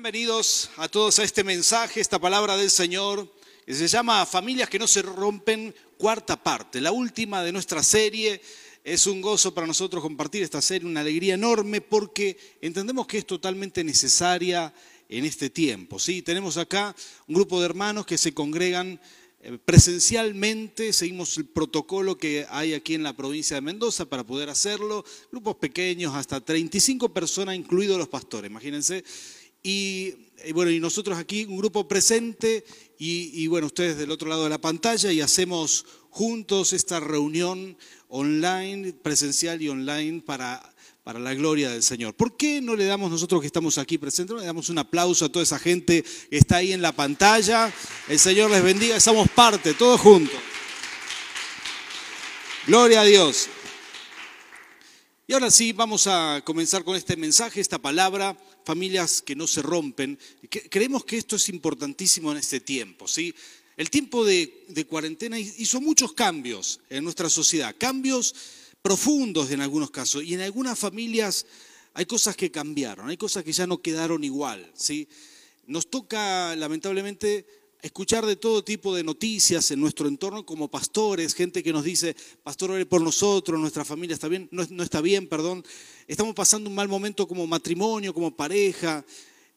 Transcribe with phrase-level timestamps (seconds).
[0.00, 3.34] Bienvenidos a todos a este mensaje, esta palabra del Señor,
[3.66, 8.40] que se llama Familias que no se rompen, cuarta parte, la última de nuestra serie.
[8.84, 13.26] Es un gozo para nosotros compartir esta serie, una alegría enorme, porque entendemos que es
[13.26, 14.72] totalmente necesaria
[15.08, 15.98] en este tiempo.
[15.98, 16.22] ¿sí?
[16.22, 16.94] Tenemos acá
[17.26, 19.00] un grupo de hermanos que se congregan
[19.40, 24.48] eh, presencialmente, seguimos el protocolo que hay aquí en la provincia de Mendoza para poder
[24.48, 29.02] hacerlo, grupos pequeños, hasta 35 personas, incluidos los pastores, imagínense.
[29.68, 32.64] Y, eh, bueno, y nosotros aquí, un grupo presente,
[32.98, 37.76] y, bueno, ustedes del otro lado de la pantalla, y hacemos juntos esta reunión
[38.08, 42.12] online, presencial y online para para la gloria del Señor.
[42.14, 45.24] ¿Por qué no le damos nosotros que estamos aquí presentes, no le damos un aplauso
[45.24, 47.72] a toda esa gente que está ahí en la pantalla?
[48.08, 50.38] El Señor les bendiga, somos parte, todos juntos.
[52.66, 53.48] Gloria a Dios.
[55.26, 58.34] Y ahora sí, vamos a comenzar con este mensaje, esta palabra,
[58.68, 60.18] familias que no se rompen.
[60.68, 63.34] Creemos que esto es importantísimo en este tiempo, ¿sí?
[63.78, 68.34] El tiempo de, cuarentena hizo muchos cambios en nuestra sociedad, cambios
[68.82, 70.22] profundos en algunos casos.
[70.22, 71.46] Y en algunas familias
[71.94, 74.70] hay cosas que cambiaron, hay cosas que ya no quedaron igual.
[74.74, 75.08] ¿sí?
[75.66, 77.46] Nos toca, lamentablemente,
[77.80, 82.16] escuchar de todo tipo de noticias en nuestro entorno como pastores, gente que nos dice,
[82.42, 85.64] pastor, ore por nosotros, nuestra familia está bien, no, está bien, perdón.
[86.06, 89.04] Estamos pasando un mal momento como matrimonio, como pareja.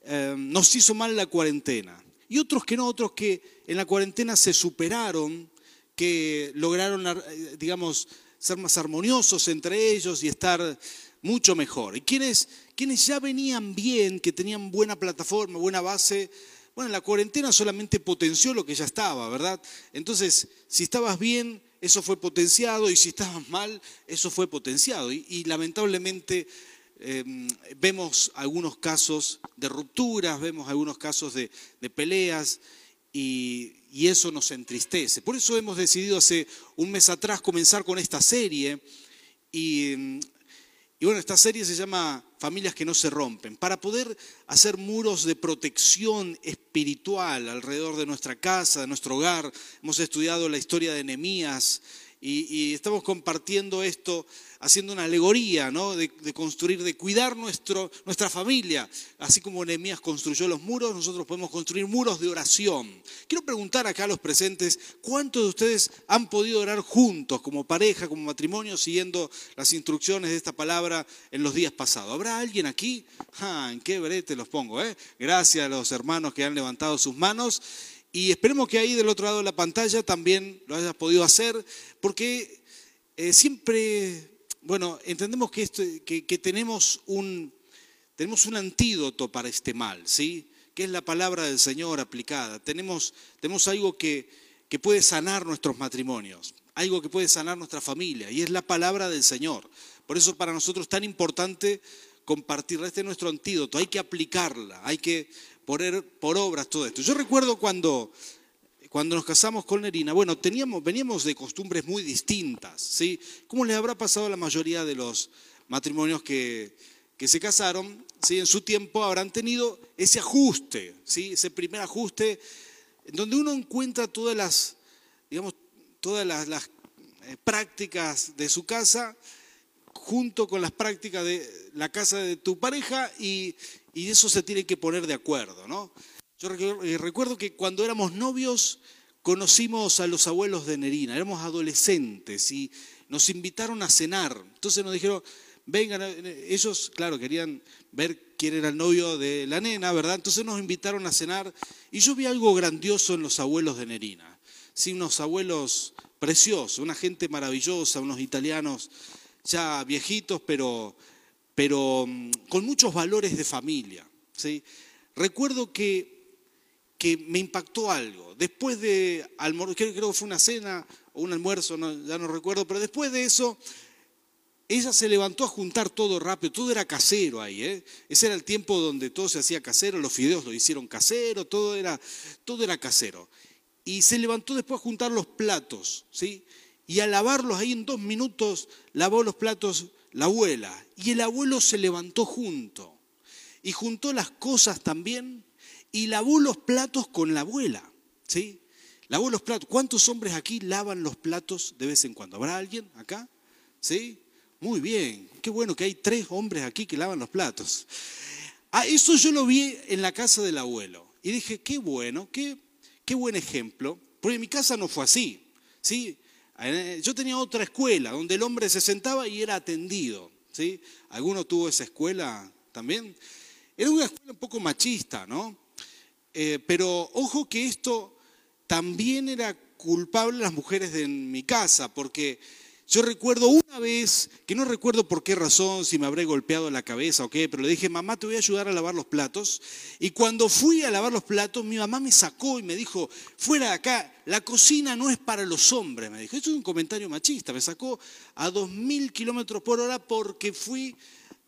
[0.04, 2.04] Eh, nos hizo mal la cuarentena.
[2.30, 5.50] Y otros que no, otros que en la cuarentena se superaron,
[5.96, 10.80] que lograron, eh, digamos, ser más armoniosos entre ellos y estar
[11.22, 11.98] mucho mejor.
[11.98, 16.30] Y quienes, quienes ya venían bien, que tenían buena plataforma, buena base,
[16.76, 19.62] bueno, la cuarentena solamente potenció lo que ya estaba, ¿verdad?
[19.94, 25.12] Entonces, si estabas bien, eso fue potenciado, y si estabas mal, eso fue potenciado.
[25.12, 26.48] Y, lamentablemente
[27.00, 31.50] em, vemos algunos casos de rupturas, vemos algunos casos de,
[31.90, 32.60] peleas,
[33.12, 35.22] y, y eso nos entristece.
[35.22, 38.80] Por eso hemos decidido hace un mes atrás comenzar con esta serie
[39.52, 40.20] y,
[41.02, 45.36] bueno, esta serie se llama Familias que no se rompen, para poder hacer muros de
[45.36, 49.52] protección espiritual alrededor de nuestra casa, de nuestro hogar.
[49.84, 51.84] Hemos estudiado la historia de Nehemías
[52.24, 54.28] y, estamos compartiendo esto,
[54.60, 55.96] haciendo una alegoría ¿no?
[55.96, 58.88] de, construir, de cuidar nuestro, nuestra familia.
[59.18, 62.88] Así como Nehemías construyó los muros, nosotros podemos construir muros de oración.
[63.28, 68.08] Quiero preguntar acá a los presentes, ¿cuántos de ustedes han podido orar juntos, como pareja,
[68.08, 72.14] como matrimonio, siguiendo las instrucciones de esta palabra en los días pasados?
[72.14, 73.04] ¿Habrá alguien aquí?
[73.40, 74.84] Ah, ¿En qué brete los pongo?
[74.84, 74.96] Eh?
[75.18, 77.64] Gracias a los hermanos que han levantado sus manos.
[78.12, 81.66] Y esperemos que ahí del otro lado de la pantalla también lo hayas podido hacer,
[82.02, 82.62] porque
[83.16, 87.54] eh, siempre, bueno, entendemos que, esto, que, tenemos, un,
[88.16, 90.50] tenemos un antídoto para este mal, ¿sí?
[90.74, 92.60] Que es la palabra del Señor aplicada.
[92.60, 94.30] Tenemos, tenemos algo que,
[94.68, 99.10] que puede sanar nuestros matrimonios, algo que puede sanar nuestra familia, y es la palabra
[99.10, 99.70] del Señor.
[100.06, 101.82] Por eso para nosotros es tan importante
[102.26, 102.88] compartirla.
[102.88, 105.30] Este es nuestro antídoto, hay que aplicarla, hay que
[105.72, 107.02] poner por obras todo esto.
[107.02, 108.12] Yo recuerdo cuando,
[108.90, 113.18] cuando nos casamos con Nerina, bueno, teníamos, veníamos de costumbres muy distintas, ¿sí?
[113.48, 115.30] ¿Cómo les habrá pasado a la mayoría de los
[115.70, 116.76] matrimonios que,
[117.16, 118.06] que se casaron?
[118.22, 118.40] ¿sí?
[118.40, 121.32] En su tiempo habrán tenido ese ajuste, ¿sí?
[121.32, 122.38] Ese primer ajuste,
[123.14, 124.76] donde uno encuentra todas las,
[125.30, 125.56] digamos,
[126.02, 126.70] todas las, las
[127.28, 129.16] eh, prácticas de su casa
[129.94, 133.56] junto con las prácticas de la casa de tu pareja y,
[133.94, 135.94] y eso se tiene que poner de acuerdo, ¿no?
[136.40, 136.50] Yo
[136.84, 138.80] eh, recuerdo que cuando éramos novios
[139.22, 142.72] conocimos a los abuelos de Nerina, éramos adolescentes y
[143.10, 144.42] nos invitaron a cenar.
[144.56, 145.22] Entonces nos dijeron,
[145.66, 150.16] vengan, eh, ellos, claro, querían ver quién era el novio de la nena, ¿verdad?
[150.16, 151.54] Entonces nos invitaron a cenar
[151.92, 154.40] y yo vi algo grandioso en los abuelos de Nerina.
[154.74, 158.90] Sí, unos abuelos preciosos, una gente maravillosa, unos italianos
[159.44, 160.96] ya viejitos, pero
[161.62, 164.04] pero mm, con muchos valores de familia.
[164.36, 164.64] ¿sí?
[165.16, 166.40] Recuerdo que,
[166.98, 168.34] que me impactó algo.
[168.34, 172.80] Después de almorzar, creo, que fue una cena o un almuerzo, ya no recuerdo, pero
[172.80, 173.60] después de eso,
[174.68, 177.86] ella se levantó a juntar todo rápido, todo era casero ahí, ¿eh?
[178.10, 181.76] ese era el tiempo donde todo se hacía casero, los fideos lo hicieron casero, todo
[181.76, 182.02] era,
[182.44, 183.30] todo era casero.
[183.86, 186.44] Y se levantó después a juntar los platos, ¿sí?
[186.88, 191.62] Y a lavarlos ahí en dos minutos, lavó los platos la abuela, y el abuelo
[191.62, 192.98] se levantó junto
[193.64, 195.44] y juntó las cosas también
[195.92, 197.84] y lavó los platos con la abuela,
[198.28, 198.62] ¿sí?
[199.08, 199.68] Lavó los platos.
[199.70, 202.38] ¿Cuántos hombres aquí lavan los platos de vez en cuando?
[202.38, 203.28] ¿Habrá alguien acá?
[203.82, 204.18] ¿Sí?
[204.62, 205.30] Muy bien.
[205.42, 207.88] Qué bueno que hay tres hombres aquí que lavan los platos.
[208.72, 211.06] Ah, eso yo lo vi en la casa del abuelo.
[211.22, 212.58] Y dije, qué bueno, qué,
[213.04, 214.00] qué buen ejemplo.
[214.22, 215.44] Porque en mi casa no fue así.
[215.82, 216.18] ¿sí?
[216.64, 220.32] Eh, yo tenía otra escuela donde el hombre se sentaba y era atendido.
[220.52, 220.80] ¿sí?
[221.10, 223.16] ¿Alguno tuvo esa escuela también?
[223.76, 225.58] Era una escuela un poco machista, ¿no?
[226.34, 228.16] Eh, pero ojo que esto
[228.68, 232.40] también era culpable las mujeres de mi casa, porque
[232.92, 236.84] yo recuerdo una vez, que no recuerdo por qué razón, si me habré golpeado la
[236.84, 239.62] cabeza o qué, pero le dije, mamá, te voy a ayudar a lavar los platos.
[239.98, 243.68] Y cuando fui a lavar los platos, mi mamá me sacó y me dijo, fuera
[243.68, 246.36] de acá, la cocina no es para los hombres, me dijo.
[246.36, 247.98] Esto es un comentario machista, me sacó
[248.36, 250.94] a 2.000 kilómetros por hora porque fui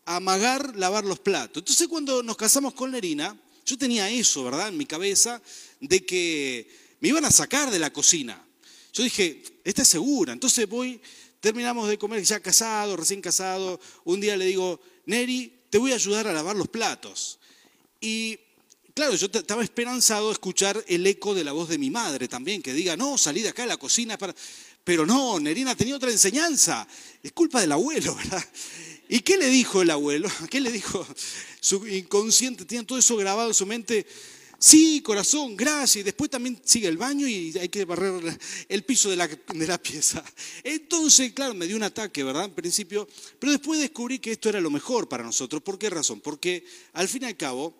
[0.06, 1.60] a amagar lavar los platos.
[1.60, 5.42] Entonces cuando nos casamos con Nerina, yo tenía eso, ¿verdad?, en mi cabeza,
[5.78, 6.70] de que
[7.00, 8.42] me iban a sacar de la cocina.
[8.94, 10.32] Yo dije, esta es segura.
[10.32, 11.00] Entonces voy
[11.44, 13.78] Terminamos de comer ya casado, recién casado.
[14.04, 17.38] Un día le digo, Neri, te voy a ayudar a lavar los platos.
[18.00, 18.38] Y
[18.94, 22.72] claro, yo estaba esperanzado escuchar el eco de la voz de mi madre también, que
[22.72, 24.16] diga, no, salí de acá a la cocina.
[24.16, 24.34] Para...
[24.84, 26.88] Pero no, Nerina tenía otra enseñanza.
[27.22, 28.42] Es culpa del abuelo, ¿verdad?
[29.10, 30.30] ¿Y qué le dijo el abuelo?
[30.48, 31.06] ¿Qué le dijo?
[31.60, 34.06] Su inconsciente tiene todo eso grabado en su mente.
[34.58, 35.96] Sí, corazón, gracias.
[35.96, 39.66] Y después también sigue el baño y hay que barrer el piso de la, de
[39.66, 40.24] la, pieza.
[40.62, 42.46] Entonces, claro, me dio un ataque, ¿verdad?
[42.46, 43.08] En principio.
[43.38, 45.62] Pero después descubrí que esto era lo mejor para nosotros.
[45.62, 46.20] ¿Por qué razón?
[46.20, 47.74] Porque al fin y al cabo,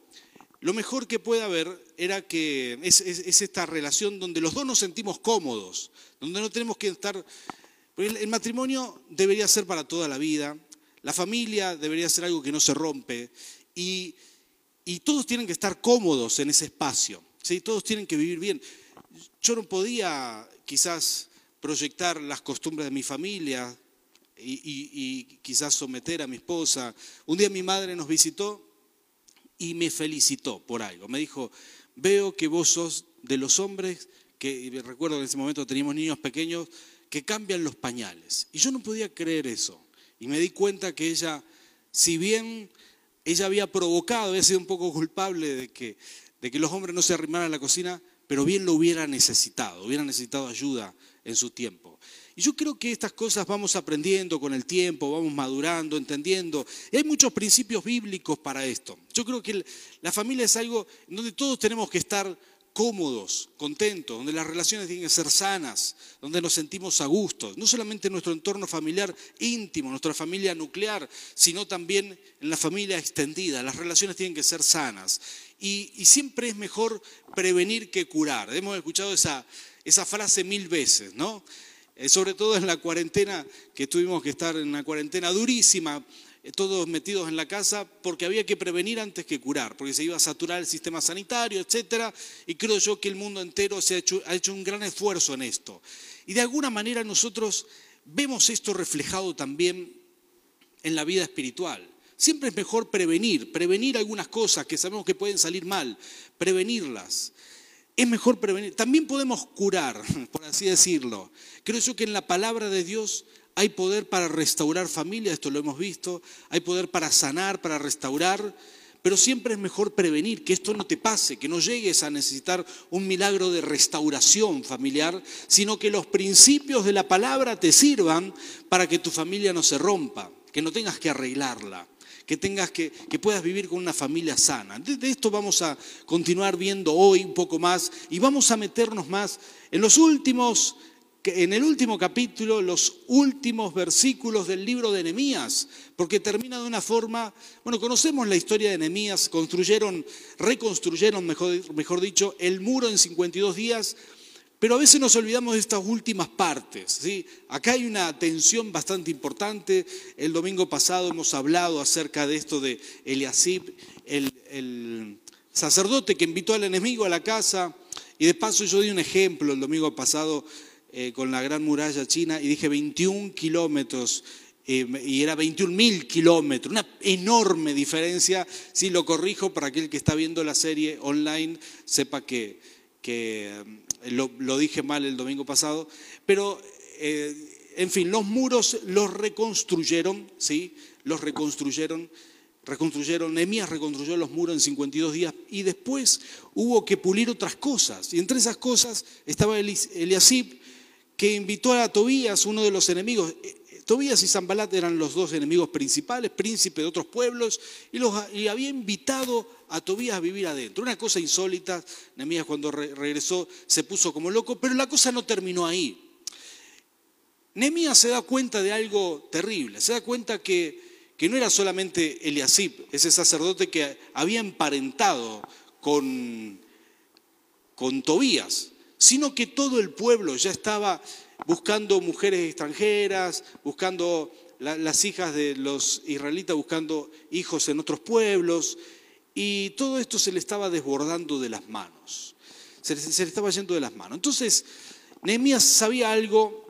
[0.60, 4.78] lo mejor que puede haber era que es, es, esta relación donde los dos nos
[4.78, 7.24] sentimos cómodos, donde no tenemos que estar...
[7.96, 10.56] El, el matrimonio debería ser para toda la vida,
[11.02, 13.30] la familia debería ser algo que no se rompe.
[13.74, 14.14] Y
[14.84, 17.60] y todos tienen que estar cómodos en ese espacio, ¿sí?
[17.60, 18.60] todos tienen que vivir bien.
[19.42, 21.28] Yo no podía quizás
[21.60, 23.76] proyectar las costumbres de mi familia
[24.36, 26.94] y, quizás someter a mi esposa.
[27.26, 28.62] Un día mi madre nos visitó
[29.58, 31.08] y me felicitó por algo.
[31.08, 31.50] Me dijo,
[31.96, 34.08] veo que vos sos de los hombres,
[34.38, 36.68] que recuerdo que en ese momento teníamos niños pequeños,
[37.08, 38.48] que cambian los pañales.
[38.52, 39.80] Y yo no podía creer eso.
[40.18, 41.42] Y me di cuenta que ella,
[41.90, 42.70] si bien
[43.24, 45.96] ella había provocado, había sido un poco culpable de que,
[46.40, 49.84] de que los hombres no se arrimaran a la cocina, pero bien lo hubiera necesitado,
[49.84, 50.94] hubiera necesitado ayuda
[51.24, 51.98] en su tiempo.
[52.36, 56.66] Y yo creo que estas cosas vamos aprendiendo con el tiempo, vamos madurando, entendiendo.
[56.92, 58.98] Hay muchos principios bíblicos para esto.
[59.12, 59.64] Yo creo que
[60.02, 62.36] la familia es algo donde todos tenemos que estar
[62.74, 67.68] cómodos, contentos, donde las relaciones tienen que ser sanas, donde nos sentimos a gusto, no
[67.68, 73.62] solamente en nuestro entorno familiar íntimo, nuestra familia nuclear, sino también en la familia extendida.
[73.62, 75.20] Las relaciones tienen que ser sanas.
[75.60, 77.00] Y, siempre es mejor
[77.36, 78.52] prevenir que curar.
[78.52, 79.44] Hemos escuchado esa,
[80.04, 81.44] frase mil veces, ¿no?
[81.94, 86.04] Eh, sobre todo en la cuarentena, que tuvimos que estar en una cuarentena durísima,
[86.52, 90.16] todos metidos en la casa porque había que prevenir antes que curar, porque se iba
[90.16, 92.12] a saturar el sistema sanitario, etcétera,
[92.46, 95.34] y creo yo que el mundo entero se ha hecho, ha hecho un gran esfuerzo
[95.34, 95.80] en esto.
[96.26, 97.66] Y de alguna manera nosotros
[98.04, 99.92] vemos esto reflejado también
[100.82, 101.88] en la vida espiritual.
[102.16, 105.98] Siempre es mejor prevenir, prevenir algunas cosas que sabemos que pueden salir mal,
[106.38, 107.32] prevenirlas.
[107.96, 108.74] Es mejor prevenir.
[108.74, 110.00] También podemos curar,
[110.32, 111.30] por así decirlo.
[111.64, 113.24] Creo yo que en la palabra de Dios
[113.54, 118.54] hay poder para restaurar familias, esto lo hemos visto, hay poder para sanar, para restaurar,
[119.02, 122.64] pero siempre es mejor prevenir que esto no te pase, que no llegues a necesitar
[122.90, 128.34] un milagro de restauración familiar, sino que los principios de la palabra te sirvan
[128.68, 131.86] para que tu familia no se rompa, que no tengas que arreglarla
[132.26, 134.78] que tengas que, que puedas vivir con una familia sana.
[134.78, 139.38] De, esto vamos a continuar viendo hoy un poco más y vamos a meternos más
[139.70, 140.76] en los últimos
[141.24, 146.82] en el último capítulo, los últimos versículos del libro de Nehemías, porque termina de una
[146.82, 147.32] forma,
[147.64, 150.04] bueno, conocemos la historia de Nehemías, construyeron,
[150.38, 153.96] reconstruyeron, mejor, dicho, el muro en 52 días,
[154.58, 156.92] pero a veces nos olvidamos de estas últimas partes.
[157.00, 157.24] ¿sí?
[157.48, 159.86] Acá hay una tensión bastante importante.
[160.16, 165.18] El domingo pasado hemos hablado acerca de esto de Eliasib, el, el
[165.52, 167.74] sacerdote que invitó al enemigo a la casa.
[168.18, 170.44] Y de paso yo di un ejemplo el domingo pasado
[170.96, 174.22] eh, con la gran muralla china y dije 21 kilómetros
[174.64, 178.46] eh, y era 21 mil kilómetros, una enorme diferencia.
[178.72, 182.60] Si lo corrijo para aquel que está viendo la serie online, sepa que,
[183.02, 183.60] que
[184.04, 185.88] eh, lo, dije mal el domingo pasado,
[186.26, 186.60] pero
[187.00, 190.76] en fin, los muros los reconstruyeron, ¿sí?
[191.02, 192.08] Los reconstruyeron
[192.64, 196.20] reconstruyeron, Nehemías reconstruyó los muros en 52 días y después
[196.54, 198.14] hubo que pulir otras cosas.
[198.14, 200.60] Y entre esas cosas estaba Eliasib,
[201.16, 203.34] que invitó a Tobías, uno de los enemigos.
[203.42, 207.60] Eh, Tobías y Zambalat eran los dos enemigos principales, príncipes de otros pueblos,
[207.92, 210.82] y, los, había invitado a Tobías a vivir adentro.
[210.82, 211.84] Una cosa insólita,
[212.16, 216.00] Nehemías cuando regresó se puso como loco, pero la cosa no terminó ahí.
[217.54, 222.26] Nehemías se da cuenta de algo terrible, se da cuenta que, que no era solamente
[222.26, 225.42] Eliasib, ese sacerdote que había emparentado
[225.80, 226.58] con,
[227.74, 231.00] con Tobías, sino que todo el pueblo ya estaba
[231.46, 238.78] buscando mujeres extranjeras, buscando las hijas de los israelitas, buscando hijos en otros pueblos,
[239.34, 242.36] y todo esto se le estaba desbordando de las manos,
[242.80, 244.16] se le, estaba yendo de las manos.
[244.16, 244.64] Entonces,
[245.22, 246.63] Nehemías sabía algo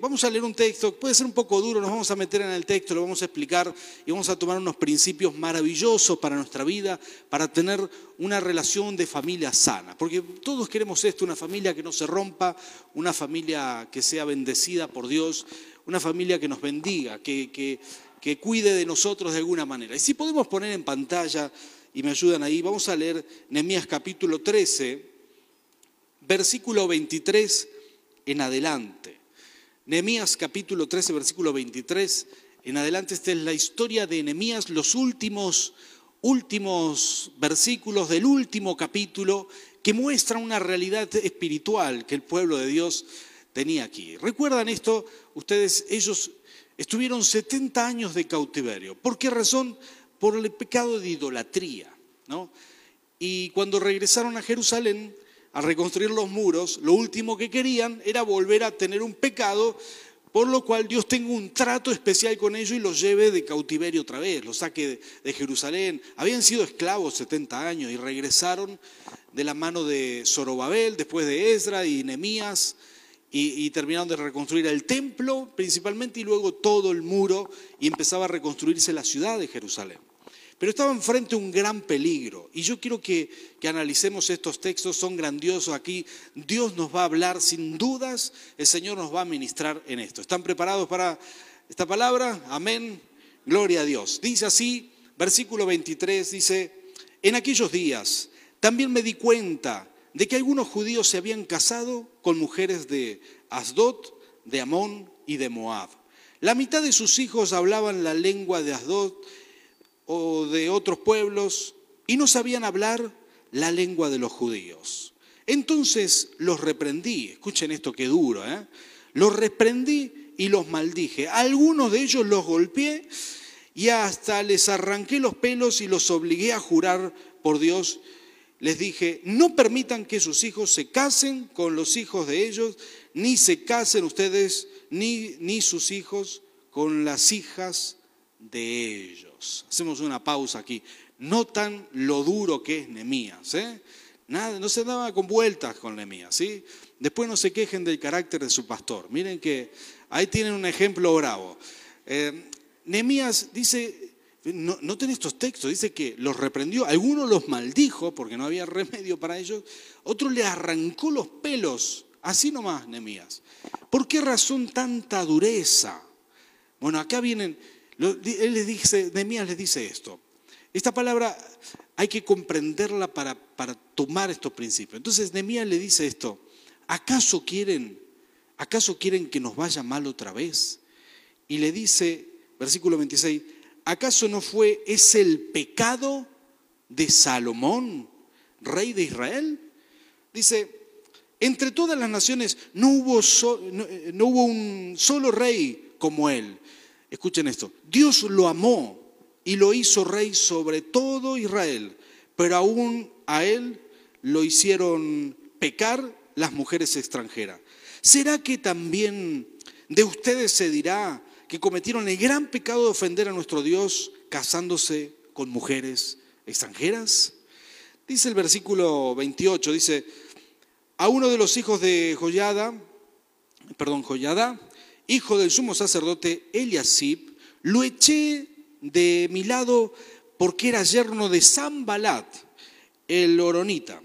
[0.00, 2.50] vamos a leer un texto, puede ser un poco duro, nos vamos a meter en
[2.50, 3.72] el texto, lo vamos a explicar
[4.04, 9.06] y vamos a tomar unos principios maravillosos para nuestra vida, para tener una relación de
[9.06, 9.96] familia sana.
[9.96, 12.56] Porque todos queremos esto, una familia que no se rompa,
[12.94, 15.46] una familia que sea bendecida por Dios,
[15.86, 17.78] una familia que nos bendiga, que, que,
[18.20, 19.94] que cuide de nosotros de alguna manera.
[19.94, 21.50] Y si podemos poner en pantalla,
[21.94, 25.04] y me ayudan ahí, vamos a leer Nehemías capítulo 13,
[26.20, 27.68] versículo 23
[28.26, 29.16] en adelante.
[29.88, 32.26] Nehemías capítulo 13, versículo 23
[32.64, 35.72] en adelante, esta es la historia de Nehemías, los últimos,
[36.20, 39.48] últimos versículos del último capítulo
[39.82, 43.06] que muestran una realidad espiritual que el pueblo de Dios
[43.54, 44.18] tenía aquí.
[44.18, 45.06] ¿Recuerdan esto?
[45.32, 46.32] Ustedes, ellos
[46.76, 48.94] estuvieron 70 años de cautiverio.
[48.94, 49.78] ¿Por qué razón?
[50.18, 51.90] Por el pecado de idolatría.
[52.26, 52.50] ¿no?
[53.18, 55.16] Y cuando regresaron a Jerusalén,
[55.58, 59.76] a reconstruir los muros, lo último que querían era volver a tener un pecado,
[60.30, 64.02] por lo cual Dios tenga un trato especial con ellos y los lleve de cautiverio
[64.02, 66.00] otra vez, los saque de Jerusalén.
[66.14, 68.78] Habían sido esclavos 70 años y regresaron
[69.32, 72.76] de la mano de Zorobabel, después de Ezra y Nehemías,
[73.32, 77.50] y, y, terminaron de reconstruir el templo principalmente y luego todo el muro
[77.80, 79.98] y empezaba a reconstruirse la ciudad de Jerusalén.
[80.58, 82.50] Pero estaban frente a un gran peligro.
[82.52, 86.04] Y yo quiero que, que, analicemos estos textos, son grandiosos aquí.
[86.34, 90.20] Dios nos va a hablar sin dudas, el Señor nos va a ministrar en esto.
[90.20, 91.18] ¿Están preparados para
[91.68, 92.44] esta palabra?
[92.48, 93.00] Amén.
[93.46, 94.20] Gloria a Dios.
[94.20, 96.72] Dice así, versículo 23, dice,
[97.22, 102.38] en aquellos días también me di cuenta de que algunos judíos se habían casado con
[102.38, 103.96] mujeres de Asdod,
[104.44, 105.90] de Amón y de Moab.
[106.40, 109.12] La mitad de sus hijos hablaban la lengua de Asdod
[110.08, 111.74] o de otros pueblos
[112.06, 113.14] y no sabían hablar
[113.52, 115.12] la lengua de los judíos.
[115.46, 118.66] Entonces los reprendí, escuchen esto que duro, ¿eh?
[119.12, 121.28] los reprendí y los maldije.
[121.28, 123.06] algunos de ellos los golpeé
[123.74, 128.00] y hasta les arranqué los pelos y los obligué a jurar por Dios.
[128.60, 132.76] Les dije, no permitan que sus hijos se casen con los hijos de ellos,
[133.12, 137.98] ni se casen ustedes, ni, ni sus hijos con las hijas
[138.38, 139.27] de ellos.
[139.38, 140.82] Hacemos una pausa aquí.
[141.18, 143.54] Notan lo duro que es Nemías.
[143.54, 143.80] ¿eh?
[144.28, 146.34] No se daba con vueltas con Nemías.
[146.34, 146.64] ¿sí?
[146.98, 149.06] Después no se quejen del carácter de su pastor.
[149.10, 149.70] Miren que
[150.10, 151.58] ahí tienen un ejemplo bravo.
[152.06, 152.50] Eh,
[152.84, 154.14] Nemías dice,
[154.44, 159.18] no, noten estos textos, dice que los reprendió, algunos los maldijo porque no había remedio
[159.20, 159.62] para ellos,
[160.04, 163.42] otro le arrancó los pelos, así nomás Nemías.
[163.90, 166.02] ¿Por qué razón tanta dureza?
[166.80, 167.58] Bueno, acá vienen,
[167.98, 170.20] él les dice, Nehemías les dice esto.
[170.72, 171.36] Esta palabra
[171.96, 173.36] hay que comprenderla para,
[173.94, 174.98] tomar estos principios.
[174.98, 176.38] Entonces Nehemías le dice esto.
[176.86, 177.98] ¿Acaso quieren,
[178.56, 180.78] acaso quieren que nos vaya mal otra vez?
[181.48, 182.28] Y le dice,
[182.58, 183.42] versículo 26,
[183.84, 186.26] ¿acaso no fue ese el pecado
[186.88, 188.08] de Salomón,
[188.60, 189.58] rey de Israel?
[190.32, 190.70] Dice,
[191.40, 193.20] entre todas las naciones no hubo,
[194.12, 196.57] no hubo un solo rey como él
[197.10, 198.98] Escuchen esto, Dios lo amó
[199.44, 201.96] y lo hizo rey sobre todo Israel,
[202.36, 203.80] pero aún a él
[204.22, 207.60] lo hicieron pecar las mujeres extranjeras.
[208.00, 209.48] ¿Será que también
[209.88, 215.14] de ustedes se dirá que cometieron el gran pecado de ofender a nuestro Dios casándose
[215.32, 217.32] con mujeres extranjeras?
[218.06, 220.04] Dice el versículo 28, dice,
[220.98, 222.72] a uno de los hijos de Joyada,
[223.76, 224.60] perdón, Joyada,
[225.08, 228.46] hijo del sumo sacerdote Eliasib, lo eché
[228.80, 229.92] de mi lado
[230.36, 232.26] porque era yerno de Sambalat,
[233.08, 234.00] el oronita.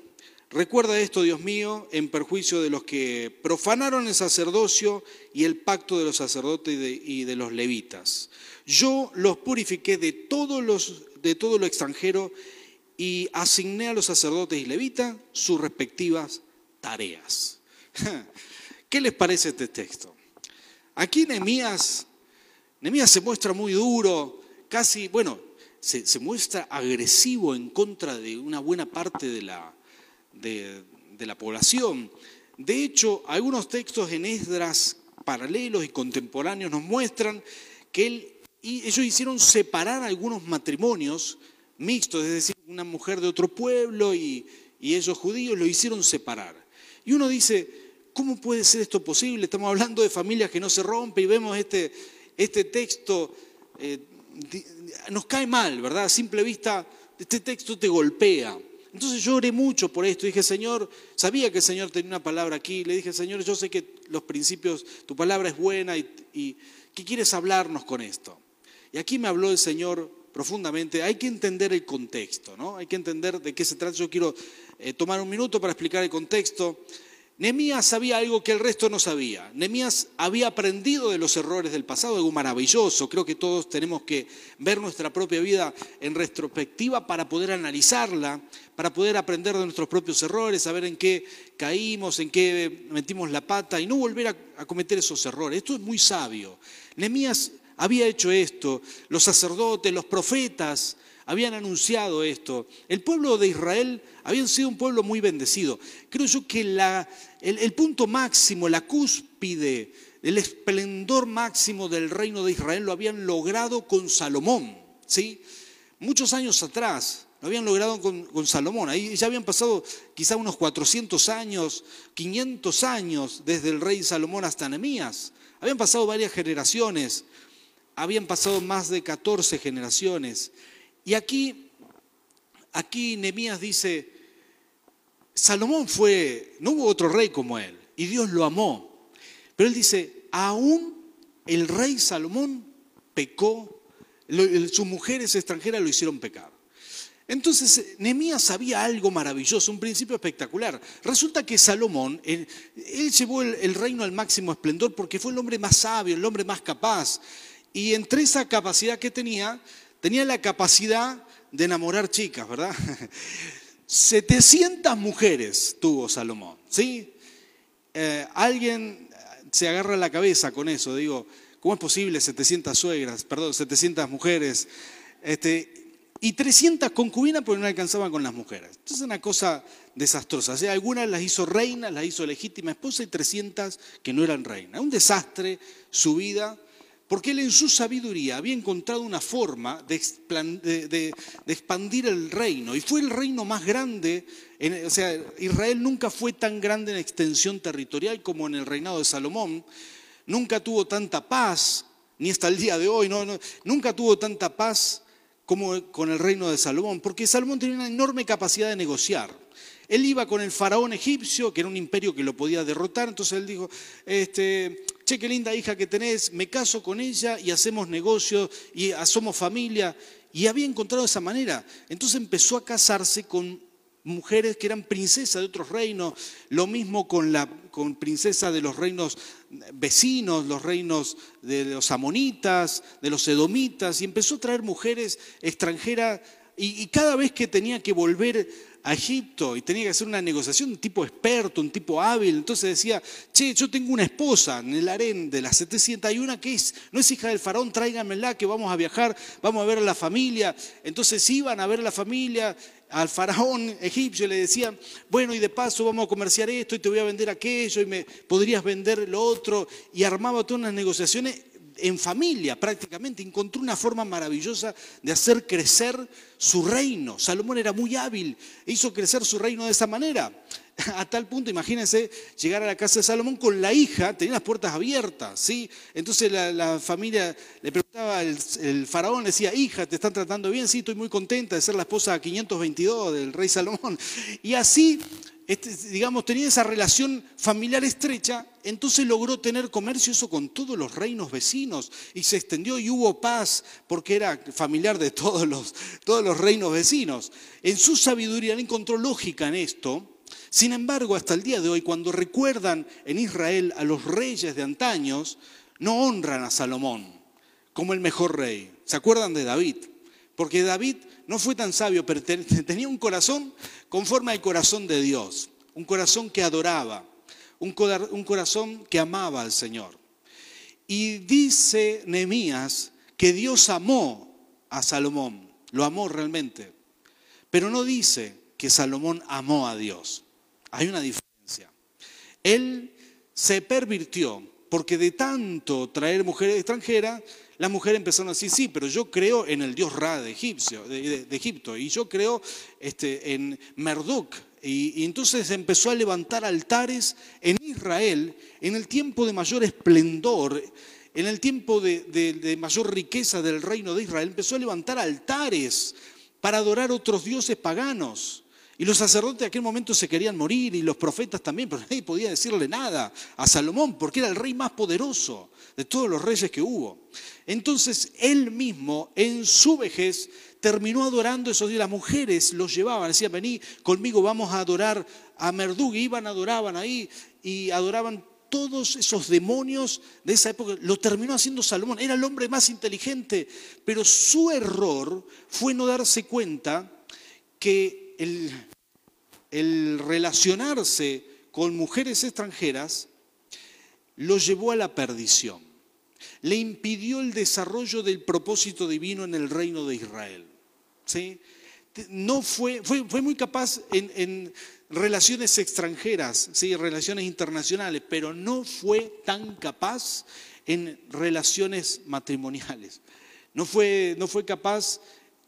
[0.50, 5.98] Recuerda esto, Dios mío, en perjuicio de los que profanaron el sacerdocio y el pacto
[5.98, 8.30] de los sacerdotes y de, los levitas.
[8.66, 12.32] Yo los purifiqué de, todos los, de todo lo extranjero
[12.98, 16.42] y asigné a los sacerdotes y levitas sus respectivas
[16.82, 17.60] tareas.
[18.90, 20.16] ¿Qué les parece este texto?
[20.96, 22.08] Aquí Nehemías
[22.84, 25.40] Nehemías se muestra muy duro, casi, bueno,
[25.80, 29.74] se, muestra agresivo en contra de una buena parte de la,
[30.34, 30.84] de,
[31.20, 32.12] la población.
[32.58, 37.42] De hecho, algunos textos en Esdras paralelos y contemporáneos nos muestran
[37.94, 41.38] que él, ellos hicieron separar algunos matrimonios
[41.78, 44.46] mixtos, es decir, una mujer de otro pueblo y,
[44.82, 46.54] y ellos judíos lo hicieron separar.
[47.06, 47.83] Y uno dice,
[48.14, 49.46] ¿cómo puede ser esto posible?
[49.46, 51.92] Estamos hablando de familias que no se rompen y vemos este,
[52.38, 53.34] este texto,
[53.80, 54.00] eh,
[55.10, 56.06] nos cae mal, ¿verdad?
[56.06, 56.86] A simple vista,
[57.18, 58.58] este texto te golpea.
[58.94, 60.28] Entonces yo oré mucho por esto.
[60.28, 62.84] Dije, Señor, sabía que el Señor tenía una palabra aquí.
[62.84, 66.58] Le dije, Señor, yo sé que los principios, tu palabra es buena y,
[66.94, 68.38] ¿qué quieres hablarnos con esto?
[68.92, 71.02] Y aquí me habló el Señor profundamente.
[71.02, 72.78] Hay que entender el contexto, ¿no?
[72.78, 73.98] Hay que entender de qué se trata.
[73.98, 74.36] Yo quiero
[74.78, 76.86] eh, tomar un minuto para explicar el contexto.
[77.40, 79.52] Nemías sabía algo que el resto no sabía.
[79.56, 83.10] Nemías había aprendido de los errores del pasado, algo maravilloso.
[83.10, 84.28] Creo que todos tenemos que
[84.60, 88.40] ver nuestra propia vida en retrospectiva para poder analizarla,
[88.76, 91.26] para poder aprender de nuestros propios errores, saber en qué
[91.58, 95.58] caímos, en qué metimos la pata y no volver a, cometer esos errores.
[95.58, 96.60] Esto es muy sabio.
[96.96, 102.68] Nemías había hecho esto, los sacerdotes, los profetas habían anunciado esto.
[102.88, 105.80] El pueblo de Israel había sido un pueblo muy bendecido.
[106.10, 106.62] Creo yo que
[107.42, 113.88] el, punto máximo, la cúspide, el esplendor máximo del reino de Israel lo habían logrado
[113.88, 114.78] con Salomón.
[115.06, 115.42] ¿sí?
[116.00, 118.90] Muchos años atrás lo habían logrado con, con Salomón.
[118.90, 124.70] Ahí ya habían pasado quizá unos 400 años, 500 años desde el rey Salomón hasta
[124.70, 125.34] Nehemías.
[125.60, 127.26] Habían pasado varias generaciones,
[127.96, 130.52] habían pasado más de 14 generaciones.
[131.06, 131.72] Y aquí,
[132.72, 134.12] aquí Nehemías dice,
[135.34, 139.10] Salomón fue, no hubo otro rey como él, y Dios lo amó.
[139.56, 141.04] Pero él dice, aún
[141.46, 142.66] el rey Salomón
[143.14, 143.82] pecó,
[144.72, 146.52] sus mujeres extranjeras lo hicieron pecar.
[147.28, 150.80] Entonces, Nehemías sabía algo maravilloso, un principio espectacular.
[151.04, 152.48] Resulta que Salomón, él,
[153.12, 156.62] llevó el, reino al máximo esplendor porque fue el hombre más sabio, el hombre más
[156.62, 157.22] capaz.
[157.72, 159.62] Y entre esa capacidad que tenía,
[160.04, 162.76] tenía la capacidad de enamorar chicas, ¿verdad?
[163.88, 167.14] 700 mujeres tuvo Salomón, ¿sí?
[167.94, 169.08] Eh, alguien
[169.50, 171.26] se agarra la cabeza con eso, digo,
[171.62, 174.68] ¿cómo es posible 700 suegras, perdón, 700 mujeres?
[175.22, 175.72] Este,
[176.20, 178.72] y 300 concubinas porque no alcanzaban con las mujeres.
[178.72, 179.64] Entonces es una cosa
[179.96, 180.52] desastrosa.
[180.52, 184.44] O sea, algunas las hizo reinas, las hizo legítima esposa y 300 que no eran
[184.44, 184.82] reinas.
[184.82, 185.60] Un desastre
[185.92, 186.58] su vida
[187.14, 191.14] porque él en su sabiduría había encontrado una forma de,
[191.46, 194.26] expandir el reino, y fue el reino más grande,
[194.84, 199.06] o sea, Israel nunca fue tan grande en extensión territorial como en el reinado de
[199.06, 199.64] Salomón,
[200.26, 201.86] nunca tuvo tanta paz,
[202.18, 203.12] ni hasta el día de hoy,
[203.64, 205.04] nunca tuvo tanta paz
[205.46, 209.30] como con el reino de Salomón, porque Salomón tenía una enorme capacidad de negociar.
[209.88, 213.38] Él iba con el faraón egipcio, que era un imperio que lo podía derrotar, entonces
[213.38, 213.70] él dijo,
[214.08, 218.92] este, che, qué linda hija que tenés, me caso con ella y hacemos negocios y
[219.06, 219.96] somos familia.
[220.32, 221.66] Y había encontrado esa manera.
[221.90, 223.62] Entonces empezó a casarse con
[224.04, 226.14] mujeres que eran princesas de otros reinos,
[226.50, 229.18] lo mismo con, la, con princesas de los reinos
[229.74, 236.22] vecinos, los reinos de los amonitas, de los edomitas, y empezó a traer mujeres extranjeras,
[236.56, 238.48] y cada vez que tenía que volver
[238.84, 242.36] a Egipto y tenía que hacer una negociación, un tipo experto, un tipo hábil.
[242.36, 246.76] Entonces decía, che, yo tengo una esposa en el harén de las 701 que es,
[246.92, 249.96] no es hija del faraón, tráigamela que vamos a viajar, vamos a ver a la
[249.96, 250.56] familia.
[250.84, 252.56] Entonces iban a ver a la familia,
[252.90, 254.78] al faraón egipcio le decían,
[255.10, 257.86] bueno, y de paso vamos a comerciar esto y te voy a vender aquello y
[257.86, 259.68] me podrías vender lo otro.
[259.94, 266.08] Y armaba todas unas negociaciones en familia prácticamente, encontró una forma maravillosa de hacer crecer
[266.38, 267.18] su reino.
[267.20, 270.32] Salomón era muy hábil, hizo crecer su reino de esa manera.
[270.96, 272.10] A tal punto, imagínense,
[272.40, 275.70] llegar a la casa de Salomón con la hija, tenía las puertas abiertas, ¿sí?
[275.94, 280.68] Entonces la, familia le preguntaba, el, el, faraón decía, hija, ¿te están tratando bien?
[280.68, 283.98] Sí, estoy muy contenta de ser la esposa 522 del rey Salomón.
[284.42, 285.00] Y así
[285.48, 290.96] este, digamos, tenía esa relación familiar estrecha, entonces logró tener comercio eso con todos los
[290.96, 295.74] reinos vecinos y se extendió y hubo paz porque era familiar de todos los,
[296.06, 297.32] todos los reinos vecinos.
[297.62, 300.10] En su sabiduría él encontró lógica en esto.
[300.50, 304.62] Sin embargo, hasta el día de hoy, cuando recuerdan en Israel a los reyes de
[304.62, 305.40] antaños,
[305.80, 307.22] no honran a Salomón
[307.74, 308.72] como el mejor rey.
[308.86, 309.78] ¿Se acuerdan de David?
[310.36, 310.98] Porque David
[311.28, 313.54] no fue tan sabio, pero tenía un corazón
[313.90, 317.06] conforme al corazón de Dios, un corazón que adoraba,
[317.60, 317.72] un
[318.24, 319.98] corazón que amaba al Señor.
[320.88, 324.36] Y dice Nehemías que Dios amó
[324.70, 326.74] a Salomón, lo amó realmente,
[327.50, 330.26] pero no dice que Salomón amó a Dios.
[330.72, 331.72] Hay una diferencia.
[332.44, 332.94] Él
[333.34, 337.22] se pervirtió porque de tanto traer mujeres extranjeras,
[337.64, 340.84] las mujeres empezaron a decir, sí, pero yo creo en el dios Ra de, Egipcio,
[340.84, 342.42] de, Egipto, y yo creo
[342.78, 344.36] este, en Merduk.
[344.62, 350.62] Y, entonces empezó a levantar altares en Israel en el tiempo de mayor esplendor,
[351.14, 355.96] en el tiempo de, mayor riqueza del reino de Israel, empezó a levantar altares
[356.42, 358.44] para adorar otros dioses paganos.
[358.78, 362.04] Y los sacerdotes de aquel momento se querían morir y los profetas también, pero nadie
[362.04, 366.52] podía decirle nada a Salomón porque era el rey más poderoso de todos los reyes
[366.52, 367.10] que hubo.
[367.46, 371.80] Entonces él mismo en su vejez terminó adorando esos días.
[371.80, 375.06] Las mujeres los llevaban, decían, vení conmigo, vamos a adorar
[375.38, 375.96] a Merdug.
[375.96, 377.10] iban, adoraban ahí
[377.42, 380.78] y adoraban todos esos demonios de esa época.
[380.82, 382.00] Lo terminó haciendo Salomón.
[382.00, 383.48] Era el hombre más inteligente,
[383.84, 387.04] pero su error fue no darse cuenta
[387.58, 388.16] que
[389.52, 393.10] el, relacionarse con mujeres extranjeras
[394.18, 395.62] lo llevó a la perdición.
[396.42, 400.46] Le impidió el desarrollo del propósito divino en el reino de Israel.
[401.06, 401.40] ¿sí?
[402.10, 404.54] No fue, fue, fue muy capaz en,
[404.90, 406.76] relaciones extranjeras, ¿sí?
[406.76, 410.26] relaciones internacionales, pero no fue tan capaz
[410.66, 413.02] en relaciones matrimoniales.
[413.54, 415.00] No fue, no fue capaz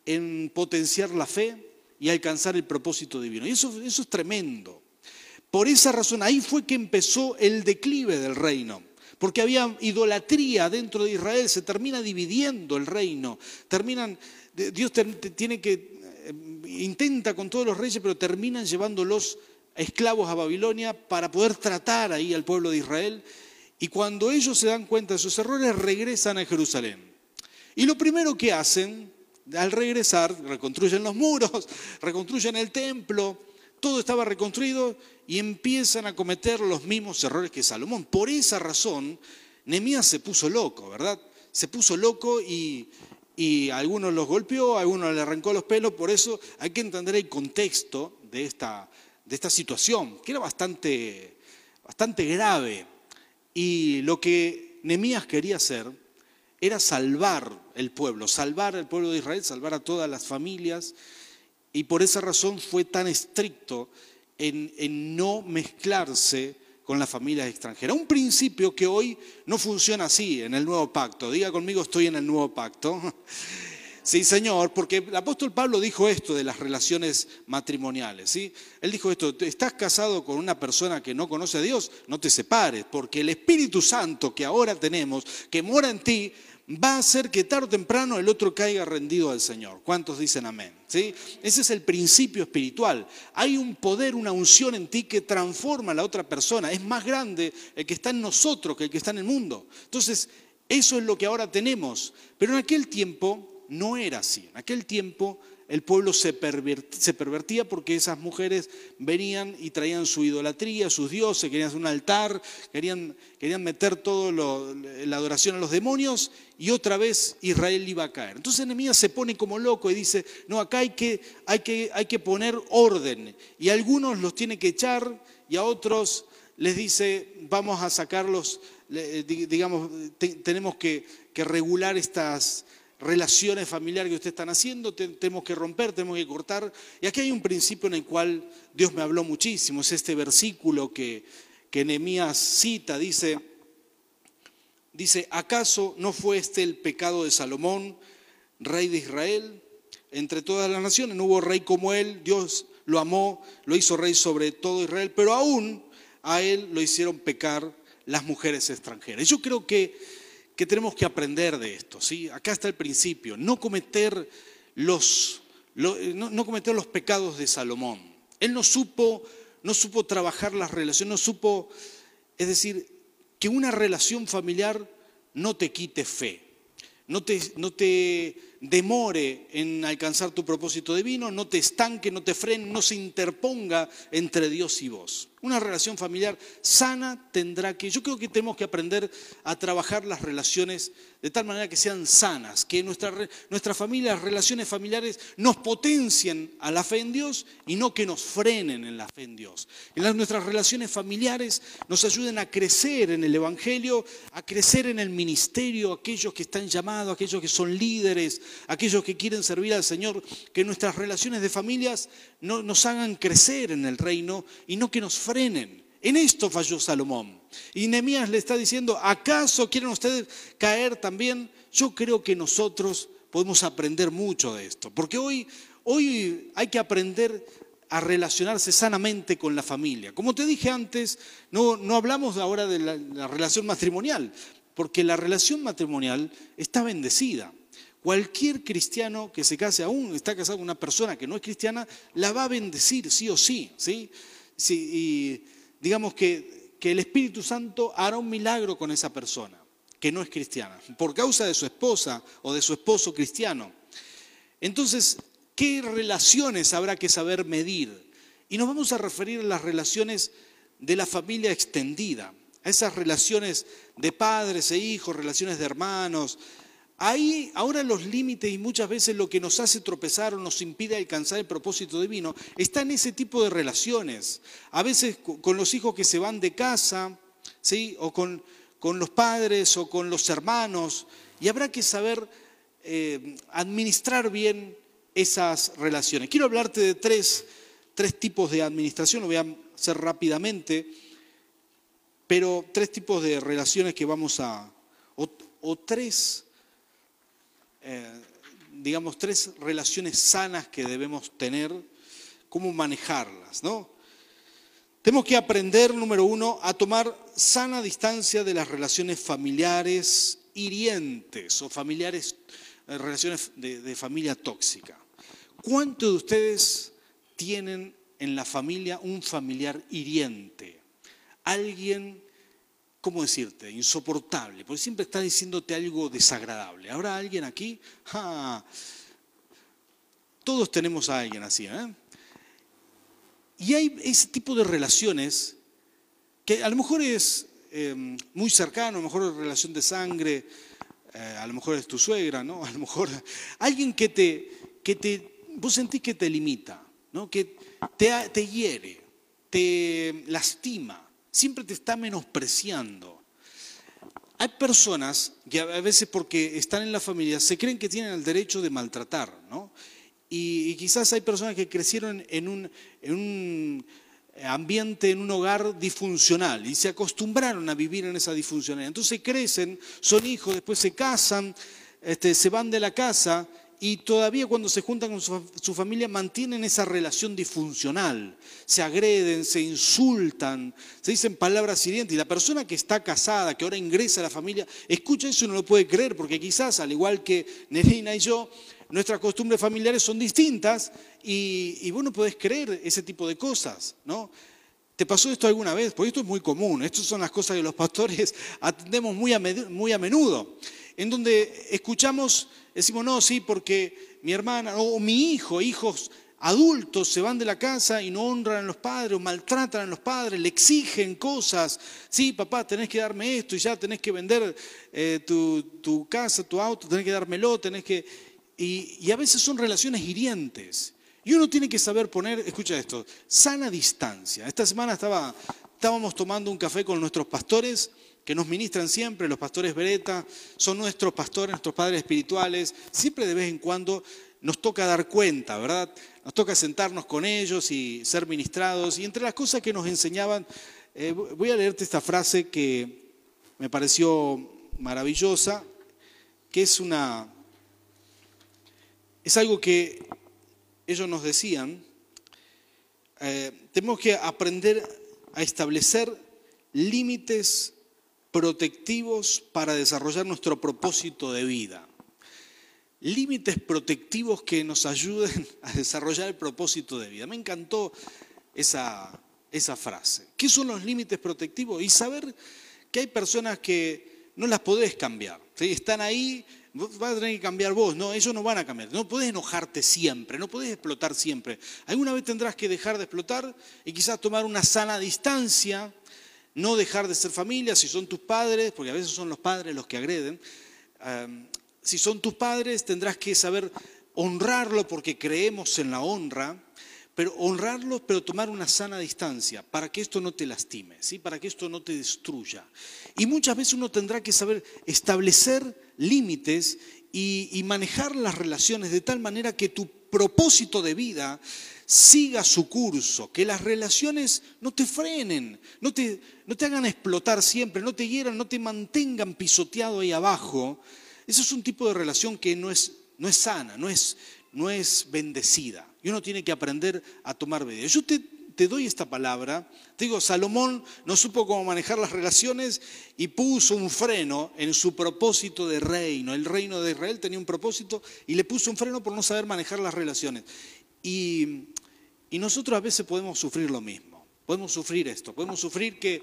[0.06, 1.66] en potenciar la fe,
[2.00, 3.48] y alcanzar el propósito divino.
[3.48, 4.82] Y eso, eso es tremendo.
[5.56, 8.84] Por esa razón, ahí fue que empezó el declive del reino.
[9.18, 13.40] Porque había idolatría dentro de Israel, se termina dividiendo el reino.
[13.70, 14.20] Terminan,
[14.54, 14.92] Dios
[15.34, 16.34] tiene que, eh,
[16.68, 19.38] intenta con todos los reyes, pero terminan llevándolos
[19.78, 23.24] esclavos a Babilonia para poder tratar ahí al pueblo de Israel.
[23.80, 27.00] Y cuando ellos se dan cuenta de sus errores, regresan a Jerusalén.
[27.76, 29.10] Y lo primero que hacen
[29.54, 31.70] al regresar, reconstruyen los muros,
[32.02, 33.38] reconstruyen el templo,
[33.80, 38.06] todo estaba reconstruido y empiezan a cometer los mismos errores que Salomón.
[38.06, 39.20] Por esa razón,
[39.66, 41.20] Nemías se puso loco, ¿verdad?
[41.52, 42.90] Se puso loco y,
[43.36, 47.16] y algunos los golpeó, a algunos le arrancó los pelos, por eso hay que entender
[47.16, 48.90] el contexto de esta,
[49.26, 51.38] de esta situación, que era bastante,
[51.84, 52.86] bastante grave.
[53.54, 55.90] Y lo que Nemías quería hacer
[56.62, 60.94] era salvar el pueblo, salvar al pueblo de Israel, salvar a todas las familias.
[61.74, 63.90] Y por esa razón fue tan estricto
[64.38, 67.96] en, no mezclarse con las familias extranjeras.
[67.96, 71.32] Un principio que hoy no funciona así en el nuevo pacto.
[71.32, 73.02] Diga conmigo, estoy en el nuevo pacto.
[74.06, 78.30] Sí, Señor, porque el apóstol Pablo dijo esto de las relaciones matrimoniales.
[78.30, 78.54] ¿sí?
[78.80, 82.30] Él dijo esto, estás casado con una persona que no conoce a Dios, no te
[82.30, 86.32] separes, porque el Espíritu Santo que ahora tenemos, que mora en ti,
[86.68, 89.82] va a hacer que tarde o temprano el otro caiga rendido al Señor.
[89.84, 90.74] ¿Cuántos dicen amén?
[90.88, 91.14] ¿Sí?
[91.44, 93.08] Ese es el principio espiritual.
[93.34, 96.72] Hay un poder, una unción en ti que transforma a la otra persona.
[96.72, 99.68] Es más grande el que está en nosotros que el que está en el mundo.
[99.84, 100.30] Entonces,
[100.68, 102.14] eso es lo que ahora tenemos.
[102.38, 104.50] Pero en aquel tiempo no era así.
[104.52, 110.90] En aquel tiempo el pueblo se, pervertía porque esas mujeres venían y traían su idolatría,
[110.92, 116.32] sus dioses, querían hacer un altar, querían, querían meter toda la adoración a los demonios
[116.60, 118.38] y otra vez Israel iba a caer.
[118.38, 122.06] Entonces Nehemías se pone como loco y dice, no, acá hay que, hay que, hay
[122.06, 126.26] que poner orden y a algunos los tiene que echar y a otros
[126.58, 129.90] les dice, vamos a sacarlos, digamos,
[130.44, 132.65] tenemos que regular estas
[133.00, 136.72] relaciones familiares que ustedes están haciendo, tenemos que romper, tenemos que cortar.
[137.02, 140.94] Y aquí hay un principio en el cual Dios me habló muchísimo, es este versículo
[140.94, 141.26] que,
[141.70, 143.40] que Nehemías cita, dice,
[144.94, 147.98] dice, ¿acaso no fue este el pecado de Salomón,
[148.60, 149.62] rey de Israel?
[150.12, 154.14] Entre todas las naciones no hubo rey como él, Dios lo amó, lo hizo rey
[154.14, 155.84] sobre todo Israel, pero aún
[156.24, 157.74] a él lo hicieron pecar
[158.06, 159.28] las mujeres extranjeras.
[159.28, 159.98] Yo creo que
[160.56, 162.00] ¿Qué tenemos que aprender de esto?
[162.00, 162.30] ¿sí?
[162.30, 164.30] Acá está el principio, no cometer,
[164.76, 165.42] los,
[165.76, 168.00] no, cometer los pecados de Salomón.
[168.40, 169.24] Él no supo,
[169.64, 171.70] no supo trabajar las relaciones, no supo,
[172.38, 172.88] es decir,
[173.38, 174.90] que una relación familiar
[175.34, 176.42] no te quite fe,
[177.08, 182.34] no te, no te demore en alcanzar tu propósito divino, no te estanque, no te
[182.34, 185.30] frene, no se interponga entre Dios y vos.
[185.42, 189.12] Una relación familiar sana tendrá que, yo creo que tenemos que aprender
[189.44, 190.92] a trabajar las relaciones
[191.22, 193.12] de tal manera que sean sanas, que nuestra,
[193.50, 198.22] nuestra las relaciones familiares nos potencien a la fe en Dios y no que nos
[198.22, 199.68] frenen en la fe en Dios.
[199.96, 205.00] En las, nuestras relaciones familiares nos ayuden a crecer en el Evangelio, a crecer en
[205.00, 209.84] el ministerio, aquellos que están llamados, aquellos que son líderes, aquellos que quieren servir al
[209.84, 212.10] Señor, que nuestras relaciones de familias
[212.42, 216.80] no, nos hagan crecer en el reino y no que nos frenen en esto falló
[216.80, 217.42] Salomón.
[217.74, 220.28] Y Nehemías le está diciendo, ¿acaso quieren ustedes
[220.60, 221.50] caer también?
[221.74, 225.48] Yo creo que nosotros podemos aprender mucho de esto, porque hoy,
[225.84, 227.44] hoy hay que aprender
[227.90, 230.14] a relacionarse sanamente con la familia.
[230.14, 231.18] Como te dije antes,
[231.50, 234.32] no, no hablamos ahora de la, la relación matrimonial,
[234.76, 237.52] porque la relación matrimonial está bendecida.
[238.06, 241.88] Cualquier cristiano que se case aún, está casado con una persona que no es cristiana,
[242.14, 244.12] la va a bendecir sí o sí, ¿sí?
[244.56, 245.44] sí, y
[245.82, 249.60] digamos que, que el Espíritu Santo hará un milagro con esa persona
[250.00, 253.72] que no es cristiana, por causa de su esposa o de su esposo cristiano.
[254.62, 255.18] Entonces,
[255.56, 258.14] ¿qué relaciones habrá que saber medir?
[258.50, 260.32] Y nos vamos a referir a las relaciones
[260.78, 263.66] de la familia extendida, a esas relaciones
[263.98, 266.38] de padres e hijos, relaciones de hermanos,
[266.98, 270.96] Ahí, ahora los límites y muchas veces lo que nos hace tropezar o nos impide
[270.96, 274.42] alcanzar el propósito divino está en ese tipo de relaciones.
[274.72, 277.20] A veces con los hijos que se van de casa,
[277.60, 277.98] ¿sí?
[278.00, 278.42] o con,
[278.80, 281.08] con los padres o con los hermanos.
[281.42, 282.30] Y habrá que saber
[282.84, 284.78] eh, administrar bien
[285.14, 286.30] esas relaciones.
[286.30, 287.46] Quiero hablarte de tres,
[287.94, 290.90] tres tipos de administración, lo voy a hacer rápidamente,
[292.26, 294.72] pero tres tipos de relaciones que vamos a,
[295.16, 295.30] o,
[295.62, 296.45] o tres
[297.86, 298.22] eh,
[298.72, 301.72] digamos, tres relaciones sanas que debemos tener,
[302.50, 303.90] cómo manejarlas, ¿no?
[305.04, 311.70] Tenemos que aprender, número uno, a tomar sana distancia de las relaciones familiares hirientes o
[311.70, 312.36] familiares,
[312.88, 314.98] eh, relaciones de, de familia tóxica.
[315.62, 316.92] ¿Cuántos de ustedes
[317.36, 320.80] tienen en la familia un familiar hiriente?
[321.44, 322.25] Alguien
[323.06, 323.70] ¿cómo decirte?
[323.70, 326.90] Insoportable, porque siempre está diciéndote algo desagradable.
[326.90, 327.80] ¿Habrá alguien aquí?
[330.44, 331.94] Todos tenemos a alguien así, ¿eh?
[333.60, 335.56] Y hay ese tipo de relaciones
[336.46, 340.48] que a lo mejor es em, muy cercano, a lo mejor es relación de sangre,
[341.14, 342.66] eh, a lo mejor es tu suegra, ¿no?
[342.66, 343.08] A lo mejor
[343.60, 344.52] alguien que te,
[344.84, 347.30] que te, vos sentís que te limita, ¿no?
[347.30, 347.56] Que
[347.96, 349.00] te, te hiere,
[349.52, 351.05] te lastima
[351.36, 353.22] siempre te está menospreciando.
[354.38, 358.24] Hay personas que a veces porque están en la familia se creen que tienen el
[358.24, 359.74] derecho de maltratar, ¿no?
[360.30, 362.72] Y, quizás hay personas que crecieron en un,
[363.02, 363.86] en un
[364.44, 368.88] ambiente, en un hogar disfuncional y se acostumbraron a vivir en esa disfuncionalidad.
[368.88, 371.54] Entonces crecen, son hijos, después se casan,
[372.02, 373.48] este, se van de la casa
[373.80, 379.62] y todavía cuando se juntan con su, familia mantienen esa relación disfuncional, se agreden, se
[379.62, 384.24] insultan, se dicen palabras hirientes y la persona que está casada, que ahora ingresa a
[384.24, 388.16] la familia, escucha eso y no lo puede creer porque quizás, al igual que Nerina
[388.16, 388.50] y yo,
[388.90, 390.92] nuestras costumbres familiares son distintas
[391.24, 394.32] y, y vos no podés creer ese tipo de cosas, ¿no?
[394.96, 395.94] ¿Te pasó esto alguna vez?
[395.94, 399.40] Porque esto es muy común, estas son las cosas que los pastores atendemos muy a,
[399.70, 400.58] muy a menudo,
[400.96, 407.22] en donde escuchamos Decimos, no, sí, porque mi hermana o mi hijo, hijos adultos se
[407.22, 410.40] van de la casa y no honran a los padres o maltratan a los padres,
[410.40, 411.80] le exigen cosas.
[412.10, 414.54] Sí, papá, tenés que darme esto y ya tenés que vender
[414.92, 418.06] eh, tu, casa, tu auto, tenés que dármelo, tenés que...
[418.58, 420.94] Y, y a veces son relaciones hirientes.
[421.24, 424.48] Y uno tiene que saber poner, escucha esto, sana distancia.
[424.48, 425.34] Esta semana estaba,
[425.74, 427.90] estábamos tomando un café con nuestros pastores
[428.26, 430.26] que nos ministran siempre, los pastores Beretta,
[430.58, 434.04] son nuestros pastores, nuestros padres espirituales, siempre de vez en cuando
[434.42, 435.94] nos toca dar cuenta, ¿verdad?
[436.24, 438.98] Nos toca sentarnos con ellos y ser ministrados.
[438.98, 440.46] Y entre las cosas que nos enseñaban,
[440.96, 443.12] eh, voy a leerte esta frase que
[443.60, 444.40] me pareció
[444.80, 445.64] maravillosa,
[446.52, 447.32] que es una,
[449.24, 450.04] es algo que
[450.88, 451.84] ellos nos decían,
[453.20, 454.84] eh, tenemos que aprender
[455.34, 456.12] a establecer
[456.74, 457.75] límites
[458.36, 461.88] protectivos para desarrollar nuestro propósito de vida.
[463.00, 467.28] Límites protectivos que nos ayuden a desarrollar el propósito de vida.
[467.28, 467.94] Me encantó
[468.54, 469.18] esa,
[469.54, 470.28] esa frase.
[470.36, 471.82] ¿Qué son los límites protectivos?
[471.82, 472.36] Y saber
[472.92, 475.40] que hay personas que no las podés cambiar.
[475.58, 477.96] Están ahí, vas a tener que cambiar vos.
[477.96, 478.92] No, ellos no van a cambiar.
[478.92, 481.58] No podés enojarte siempre, no podés explotar siempre.
[481.86, 485.94] Alguna vez tendrás que dejar de explotar y quizás tomar una sana distancia,
[486.56, 489.76] no dejar de ser familia si son tus padres, porque a veces son los padres
[489.76, 490.40] los que agreden.
[491.82, 493.72] si son tus padres, tendrás que saber
[494.16, 496.60] honrarlo porque creemos en la honra
[497.16, 501.18] pero honrarlos, pero tomar una sana distancia para que esto no te lastime, ¿sí?
[501.18, 502.66] para que esto no te destruya.
[503.18, 506.78] Y muchas veces uno tendrá que saber establecer límites
[507.14, 511.40] y, manejar las relaciones de tal manera que tu propósito de vida
[511.86, 517.44] siga su curso, que las relaciones no te frenen, no te, no te hagan explotar
[517.44, 520.80] siempre, no te hieran, no te mantengan pisoteado ahí abajo.
[521.28, 524.18] Eso es un tipo de relación que no es, no es sana, no es,
[524.52, 525.88] no es bendecida.
[526.02, 527.92] Y uno tiene que aprender a tomar medidas.
[527.92, 529.70] Yo te, te doy esta palabra.
[529.96, 532.82] Te digo, Salomón no supo cómo manejar las relaciones
[533.18, 536.34] y puso un freno en su propósito de reino.
[536.34, 539.46] El reino de Israel tenía un propósito y le puso un freno por no saber
[539.46, 540.44] manejar las relaciones.
[541.04, 541.75] Y,
[542.36, 544.28] y nosotros a veces podemos sufrir lo mismo.
[544.46, 545.32] Podemos sufrir esto.
[545.32, 546.22] Podemos sufrir que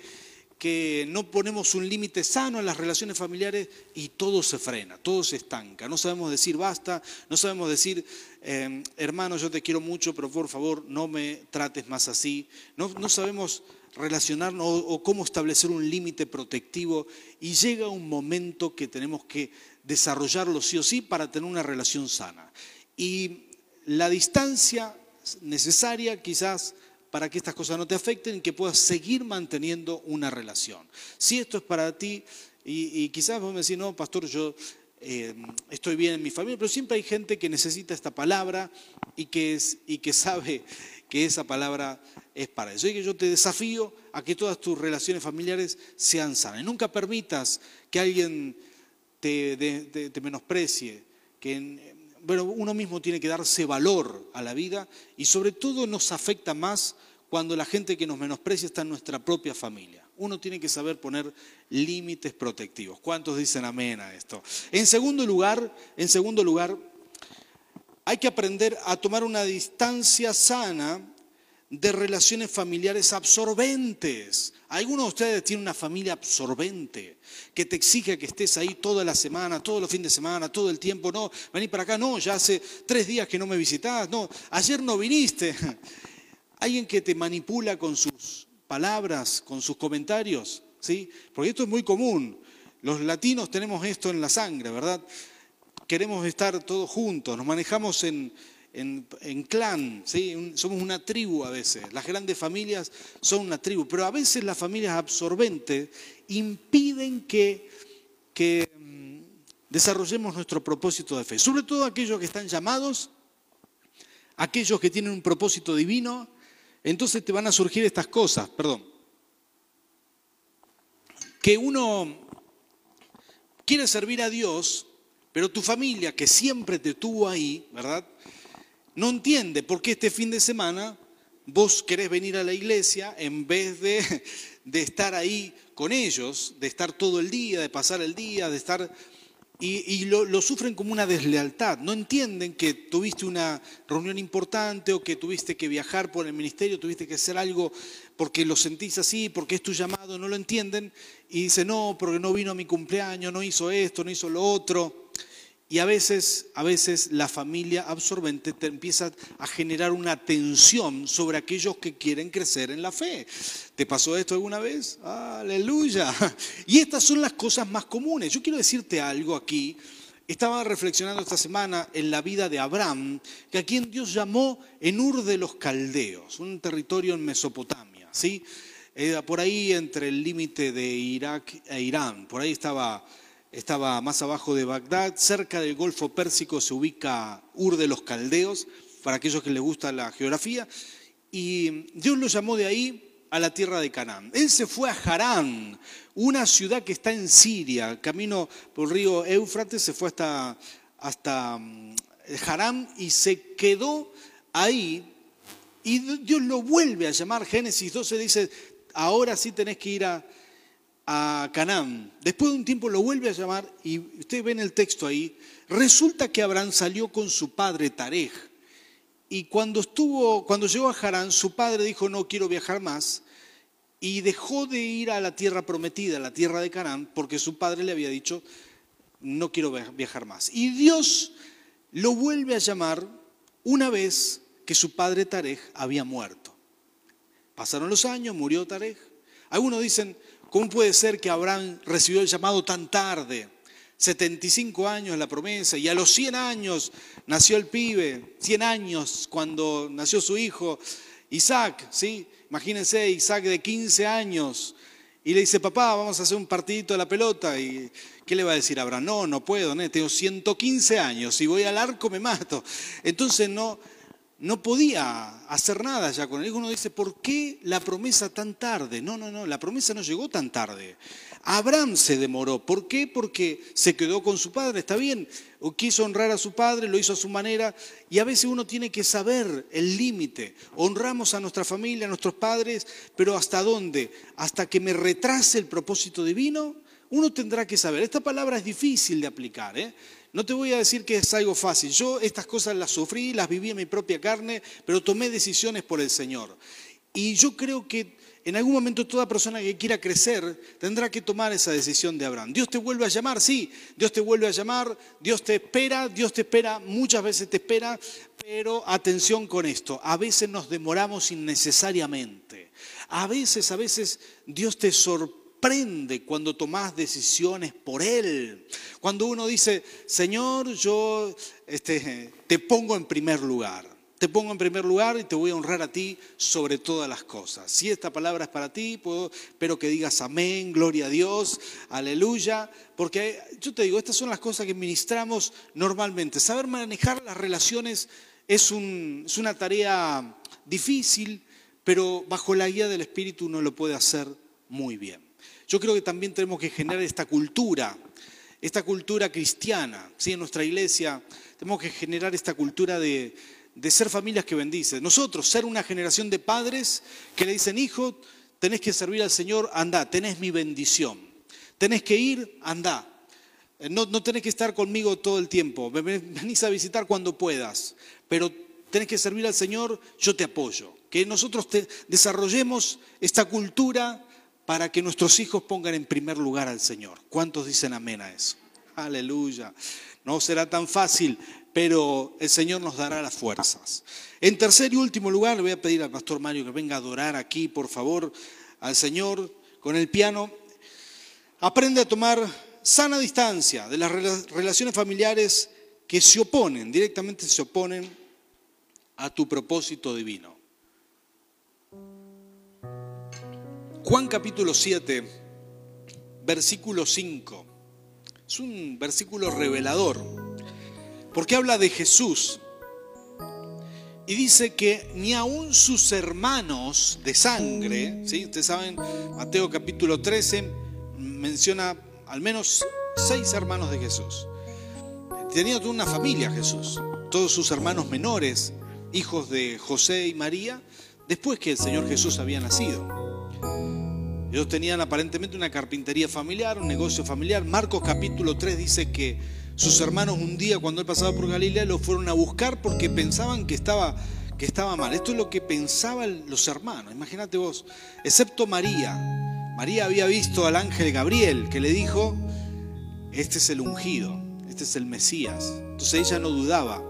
[0.59, 5.25] que no ponemos un límite sano en las relaciones familiares y todo se frena, todo
[5.25, 5.89] se estanca.
[5.89, 8.05] No sabemos decir basta, no sabemos decir,
[8.43, 12.49] em, hermano, yo te quiero mucho, pero por favor no me trates más así.
[12.77, 13.65] No, sabemos
[13.97, 17.09] relacionarnos o, o cómo establecer un límite protectivo
[17.41, 19.51] y llega un momento que tenemos que
[19.83, 22.53] desarrollarlo sí o sí para tener una relación sana.
[22.97, 23.49] Y
[23.87, 24.95] la distancia
[25.41, 26.75] necesaria quizás
[27.11, 30.89] para que estas cosas no te afecten y que puedas seguir manteniendo una relación.
[31.19, 32.25] Si esto es para ti,
[32.65, 34.55] y, quizás vos me decís, no, pastor, yo
[35.01, 35.35] eh,
[35.69, 38.71] estoy bien en mi familia, pero siempre hay gente que necesita esta palabra
[39.17, 40.63] y que, es, y que sabe
[41.09, 42.01] que esa palabra
[42.35, 42.89] es para eso.
[42.89, 46.65] Y que yo te desafío a que todas tus relaciones familiares sean sanas.
[46.65, 48.57] Nunca permitas que alguien
[49.21, 49.57] te,
[50.11, 51.03] te menosprecie,
[51.41, 51.92] que
[52.25, 56.55] bueno, uno mismo tiene que darse valor a la vida y sobre todo nos afecta
[56.55, 56.97] más
[57.29, 60.07] cuando la gente que nos menosprecia está en nuestra propia familia.
[60.19, 61.33] Uno tiene que saber poner
[61.71, 63.01] límites protectivos.
[63.01, 64.43] ¿Cuántos dicen amén a esto?
[64.71, 66.77] En segundo lugar, en segundo lugar,
[68.05, 71.01] hay que aprender a tomar una distancia sana
[71.73, 74.53] de relaciones familiares absorbentes.
[74.69, 77.17] Algunos de ustedes tienen una familia absorbente
[77.55, 80.69] que te exige que estés ahí toda la semana, todos los fines de semana, todo
[80.69, 81.11] el tiempo.
[81.11, 84.83] No, vení para acá, no, ya hace tres días que no me visitás, no, ayer
[84.83, 85.57] no viniste.
[86.61, 91.09] Alguien que te manipula con sus palabras, con sus comentarios, ¿sí?
[91.35, 92.39] Porque esto es muy común.
[92.83, 95.01] Los latinos tenemos esto en la sangre, ¿verdad?
[95.87, 98.31] Queremos estar todos juntos, nos manejamos en,
[98.73, 100.53] en, clan, ¿sí?
[100.55, 101.93] somos una tribu a veces.
[101.93, 105.91] Las grandes familias son una tribu, pero a veces las familias absorbentes
[106.29, 107.69] impiden que,
[108.33, 111.39] que mm, desarrollemos nuestro propósito de fe.
[111.39, 113.11] Sobre todo aquellos que están llamados,
[114.37, 116.29] aquellos que tienen un propósito divino,
[116.83, 118.83] entonces te van a surgir estas cosas, perdón.
[121.43, 122.27] Que uno
[123.67, 124.87] quiere servir a Dios,
[125.33, 128.07] pero tu familia que siempre te tuvo ahí, ¿verdad?
[128.95, 130.97] No entiende por qué este fin de semana
[131.47, 134.23] vos querés venir a la iglesia en vez de,
[134.73, 138.95] estar ahí con ellos, de estar todo el día, de pasar el día, de estar...
[139.65, 141.79] Y, lo, lo, sufren como una deslealtad.
[141.79, 146.81] No entienden que tuviste una reunión importante o que tuviste que viajar por el ministerio,
[146.81, 147.71] tuviste que hacer algo
[148.17, 150.93] porque lo sentís así, porque es tu llamado, no lo entienden.
[151.31, 154.43] Y dicen, no, porque no vino a mi cumpleaños, no hizo esto, no hizo lo
[154.43, 155.13] otro.
[155.73, 161.39] Y a veces, a veces la familia absorbente te empieza a generar una tensión sobre
[161.39, 163.27] aquellos que quieren crecer en la fe.
[163.75, 164.99] ¿Te pasó esto alguna vez?
[165.03, 166.15] Aleluya.
[166.67, 168.31] Y estas son las cosas más comunes.
[168.31, 169.79] Yo quiero decirte algo aquí.
[170.29, 173.19] Estaba reflexionando esta semana en la vida de Abraham,
[173.51, 178.45] que a quien Dios llamó en Ur de los Caldeos, un territorio en Mesopotamia, ¿sí?
[179.25, 183.03] por ahí entre el límite de Irak e Irán, por ahí estaba
[183.53, 188.67] estaba más abajo de Bagdad, cerca del Golfo Pérsico se ubica Ur de los Caldeos,
[189.03, 190.67] para aquellos que les gusta la geografía,
[191.31, 194.31] y Dios lo llamó de ahí a la tierra de Canaán.
[194.35, 195.79] Él se fue a Harán,
[196.15, 200.57] una ciudad que está en Siria, camino por el río Éufrates, se fue hasta,
[200.99, 201.95] hasta mm,
[202.47, 204.13] Harán y se quedó
[204.53, 205.15] ahí.
[205.83, 208.51] Y Dios lo vuelve a llamar, Génesis 12 dice,
[208.95, 210.25] ahora sí tenés que ir a,
[211.07, 212.13] a Canaán.
[212.23, 215.37] Después de un tiempo lo vuelve a llamar y ustedes ven el texto ahí.
[215.69, 218.33] Resulta que Abraham salió con su padre Tarej.
[219.29, 223.23] Y cuando estuvo, cuando llegó a Harán, su padre dijo, no quiero viajar más.
[223.99, 227.85] Y dejó de ir a la tierra prometida, la tierra de Canaán, porque su padre
[227.85, 228.43] le había dicho,
[229.21, 230.51] no quiero viajar más.
[230.53, 231.33] Y Dios
[231.93, 233.07] lo vuelve a llamar
[233.65, 236.55] una vez que su padre Tarej había muerto.
[237.55, 238.97] Pasaron los años, murió Tarej.
[239.51, 240.17] Algunos dicen,
[240.53, 243.49] ¿cómo puede ser que Abraham recibió el llamado tan tarde?
[243.97, 246.93] 75 años la promesa y a los 100 años
[247.27, 250.79] nació el pibe, 100 años cuando nació su hijo
[251.31, 252.27] Isaac, ¿sí?
[252.51, 254.75] Imagínense, Isaac de 15 años
[255.25, 257.59] y le dice, papá, vamos a hacer un partidito de la pelota.
[257.59, 257.91] ¿Y
[258.27, 259.05] qué le va a decir Abraham?
[259.05, 259.91] No, no puedo, ¿no?
[259.91, 262.63] tengo 115 años, si voy al arco me mato.
[263.03, 263.79] Entonces no,
[264.43, 266.51] no podía hacer nada ya con él.
[266.51, 269.01] Uno dice, ¿por qué la promesa tan tarde?
[269.01, 270.97] No, no, no, la promesa no llegó tan tarde.
[271.45, 272.59] Abraham se demoró.
[272.67, 273.07] ¿Por qué?
[273.07, 275.29] Porque se quedó con su padre, está bien.
[275.61, 277.73] O quiso honrar a su padre, lo hizo a su manera.
[278.11, 280.57] Y a veces uno tiene que saber el límite.
[280.75, 282.85] Honramos a nuestra familia, a nuestros padres,
[283.15, 284.11] pero ¿hasta dónde?
[284.35, 286.75] ¿Hasta que me retrase el propósito divino?
[287.11, 288.03] Uno tendrá que saber.
[288.03, 289.79] Esta palabra es difícil de aplicar.
[289.79, 289.95] ¿eh?
[290.33, 291.91] No te voy a decir que es algo fácil.
[291.91, 296.01] Yo estas cosas las sufrí, las viví en mi propia carne, pero tomé decisiones por
[296.01, 296.57] el Señor.
[297.13, 301.53] Y yo creo que en algún momento toda persona que quiera crecer tendrá que tomar
[301.53, 302.53] esa decisión de Abraham.
[302.53, 306.33] Dios te vuelve a llamar, sí, Dios te vuelve a llamar, Dios te espera, Dios
[306.33, 308.01] te espera, muchas veces te espera,
[308.39, 312.73] pero atención con esto, a veces nos demoramos innecesariamente.
[313.09, 318.67] A veces, a veces Dios te sorprende Aprende cuando tomas decisiones por Él.
[318.99, 321.37] Cuando uno dice, Señor, yo
[321.69, 323.87] este, te pongo en primer lugar.
[324.19, 327.23] Te pongo en primer lugar y te voy a honrar a ti sobre todas las
[327.23, 327.71] cosas.
[327.71, 331.61] Si esta palabra es para ti, puedo, espero que digas amén, gloria a Dios,
[331.91, 332.69] aleluya.
[332.97, 336.41] Porque yo te digo, estas son las cosas que ministramos normalmente.
[336.41, 338.09] Saber manejar las relaciones
[338.49, 340.37] es una tarea
[340.67, 341.41] difícil,
[341.85, 344.27] pero bajo la guía del Espíritu uno lo puede hacer
[344.69, 345.32] muy bien.
[345.73, 347.97] Yo creo que también tenemos que generar esta cultura,
[348.61, 350.33] esta cultura cristiana, ¿sí?
[350.33, 351.23] en nuestra iglesia,
[351.59, 353.35] tenemos que generar esta cultura de,
[353.89, 355.03] ser familias que bendicen.
[355.03, 357.03] Nosotros, ser una generación de padres
[357.35, 358.21] que le dicen, hijo,
[358.59, 361.19] tenés que servir al Señor, anda, tenés mi bendición.
[361.79, 363.09] Tenés que ir, anda.
[363.79, 367.95] Eh, no, no tenés que estar conmigo todo el tiempo, venís a visitar cuando puedas,
[368.29, 368.53] pero
[368.91, 370.93] tenés que servir al Señor, yo te apoyo.
[371.09, 371.67] Que nosotros
[372.09, 374.23] desarrollemos esta cultura
[374.67, 377.19] para que nuestros hijos pongan en primer lugar al Señor.
[377.29, 378.57] ¿Cuántos dicen amén a eso?
[378.97, 379.75] Aleluya.
[380.25, 381.39] No será tan fácil,
[381.73, 384.05] pero el Señor nos dará las fuerzas.
[384.41, 386.99] En tercer y último lugar, le voy a pedir al pastor Mario que venga a
[386.99, 388.33] adorar aquí, por favor,
[388.81, 390.51] al Señor con el piano.
[391.61, 392.41] Aprende a tomar
[392.83, 394.11] sana distancia de las
[394.51, 395.71] relaciones familiares
[396.07, 398.17] que se oponen, directamente se oponen
[399.17, 400.62] a tu propósito divino.
[404.05, 405.23] Juan capítulo 7,
[406.45, 407.67] versículo 5.
[408.49, 410.21] Es un versículo revelador,
[411.33, 412.59] porque habla de Jesús
[414.27, 418.45] y dice que ni aun sus hermanos de sangre, ¿sí?
[418.45, 418.97] ustedes saben,
[419.37, 420.69] Mateo capítulo 13
[421.19, 421.97] menciona
[422.27, 422.85] al menos
[423.17, 424.49] seis hermanos de Jesús.
[425.55, 427.01] Tenía toda una familia Jesús,
[427.31, 428.73] todos sus hermanos menores,
[429.13, 430.83] hijos de José y María,
[431.29, 433.22] después que el Señor Jesús había nacido.
[434.53, 437.65] Ellos tenían aparentemente una carpintería familiar, un negocio familiar.
[437.65, 439.39] Marcos capítulo 3 dice que
[439.77, 443.67] sus hermanos un día cuando él pasaba por Galilea lo fueron a buscar porque pensaban
[443.67, 444.15] que estaba,
[444.59, 445.15] que estaba mal.
[445.15, 447.15] Esto es lo que pensaban los hermanos.
[447.15, 447.87] Imagínate vos,
[448.25, 449.17] excepto María.
[449.79, 452.37] María había visto al ángel Gabriel que le dijo,
[453.33, 454.39] este es el ungido,
[454.69, 455.73] este es el Mesías.
[455.79, 457.03] Entonces ella no dudaba.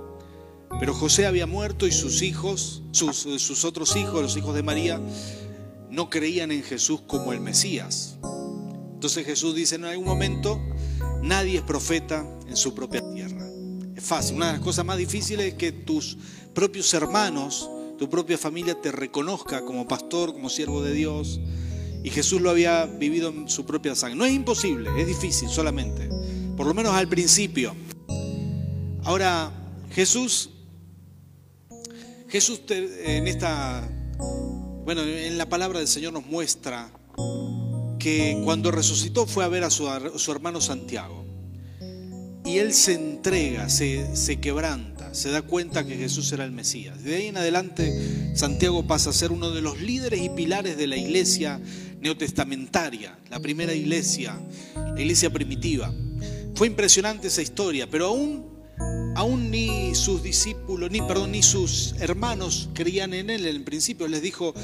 [0.78, 5.00] Pero José había muerto y sus hijos, sus, sus otros hijos, los hijos de María,
[5.92, 8.16] no creían en Jesús como el Mesías.
[8.94, 10.58] Entonces Jesús dice en algún momento,
[11.22, 13.46] nadie es profeta en su propia tierra.
[13.94, 16.16] Es fácil, una de las cosas más difíciles es que tus
[16.54, 21.40] propios hermanos, tu propia familia te reconozca como pastor, como siervo de Dios.
[22.02, 24.16] Y Jesús lo había vivido en su propia sangre.
[24.18, 26.08] No es imposible, es difícil solamente.
[26.56, 27.76] Por lo menos al principio.
[29.04, 29.52] Ahora,
[29.90, 30.48] Jesús,
[32.28, 33.86] Jesús en esta
[34.84, 36.90] bueno, en la palabra del Señor nos muestra
[37.98, 39.88] que cuando resucitó fue a ver a su,
[40.32, 41.24] hermano Santiago.
[42.44, 47.04] Y él se entrega, se, se, quebranta, se da cuenta que Jesús era el Mesías.
[47.04, 50.88] De ahí en adelante, Santiago pasa a ser uno de los líderes y pilares de
[50.88, 51.60] la iglesia
[52.00, 54.36] neotestamentaria, la primera iglesia,
[54.74, 55.94] la iglesia primitiva.
[56.56, 58.51] Fue impresionante esa historia, pero aún
[59.14, 64.08] aún ni sus discípulos, ni perdón, ni sus hermanos creían en él en principio.
[64.08, 64.54] Les dijo,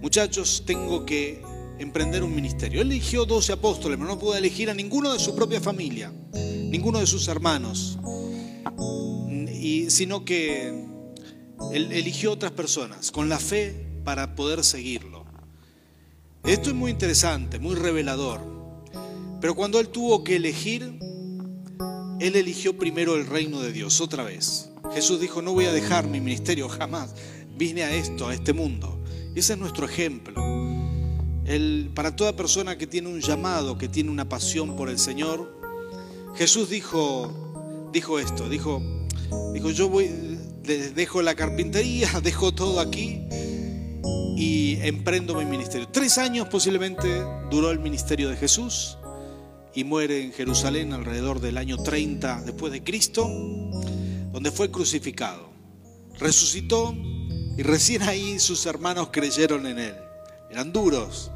[0.00, 1.42] muchachos, tengo que
[1.78, 2.80] emprender un ministerio.
[2.80, 6.12] Él eligió 12 apóstoles, pero no pudo elegir a ninguno de su propia familia.
[6.32, 7.98] ninguno de sus hermanos,
[9.50, 10.68] y, sino que
[11.72, 15.24] él eligió otras personas con la fe para poder seguirlo.
[16.44, 18.40] Esto es muy interesante, muy revelador.
[19.40, 20.98] Pero cuando él tuvo que elegir,
[22.20, 24.70] él eligió primero el reino de Dios, otra vez.
[24.94, 27.14] Jesús dijo, no voy a dejar mi ministerio jamás.
[27.56, 29.02] Vine a esto, a este mundo.
[29.34, 30.42] Ese es nuestro ejemplo.
[31.44, 35.60] El, para toda persona que tiene un llamado, que tiene una pasión por el Señor,
[36.36, 38.82] Jesús dijo, dijo esto, dijo,
[39.52, 40.10] dijo, yo voy,
[40.94, 43.22] dejo la carpintería, dejo todo aquí
[44.36, 45.88] y emprendo mi ministerio.
[45.88, 48.98] Tres años posiblemente duró el ministerio de Jesús
[49.76, 53.28] y muere en Jerusalén alrededor del año 30 después de Cristo,
[54.32, 55.50] donde fue crucificado.
[56.18, 56.96] Resucitó
[57.58, 59.94] y recién ahí sus hermanos creyeron en él.
[60.50, 61.30] Eran duros,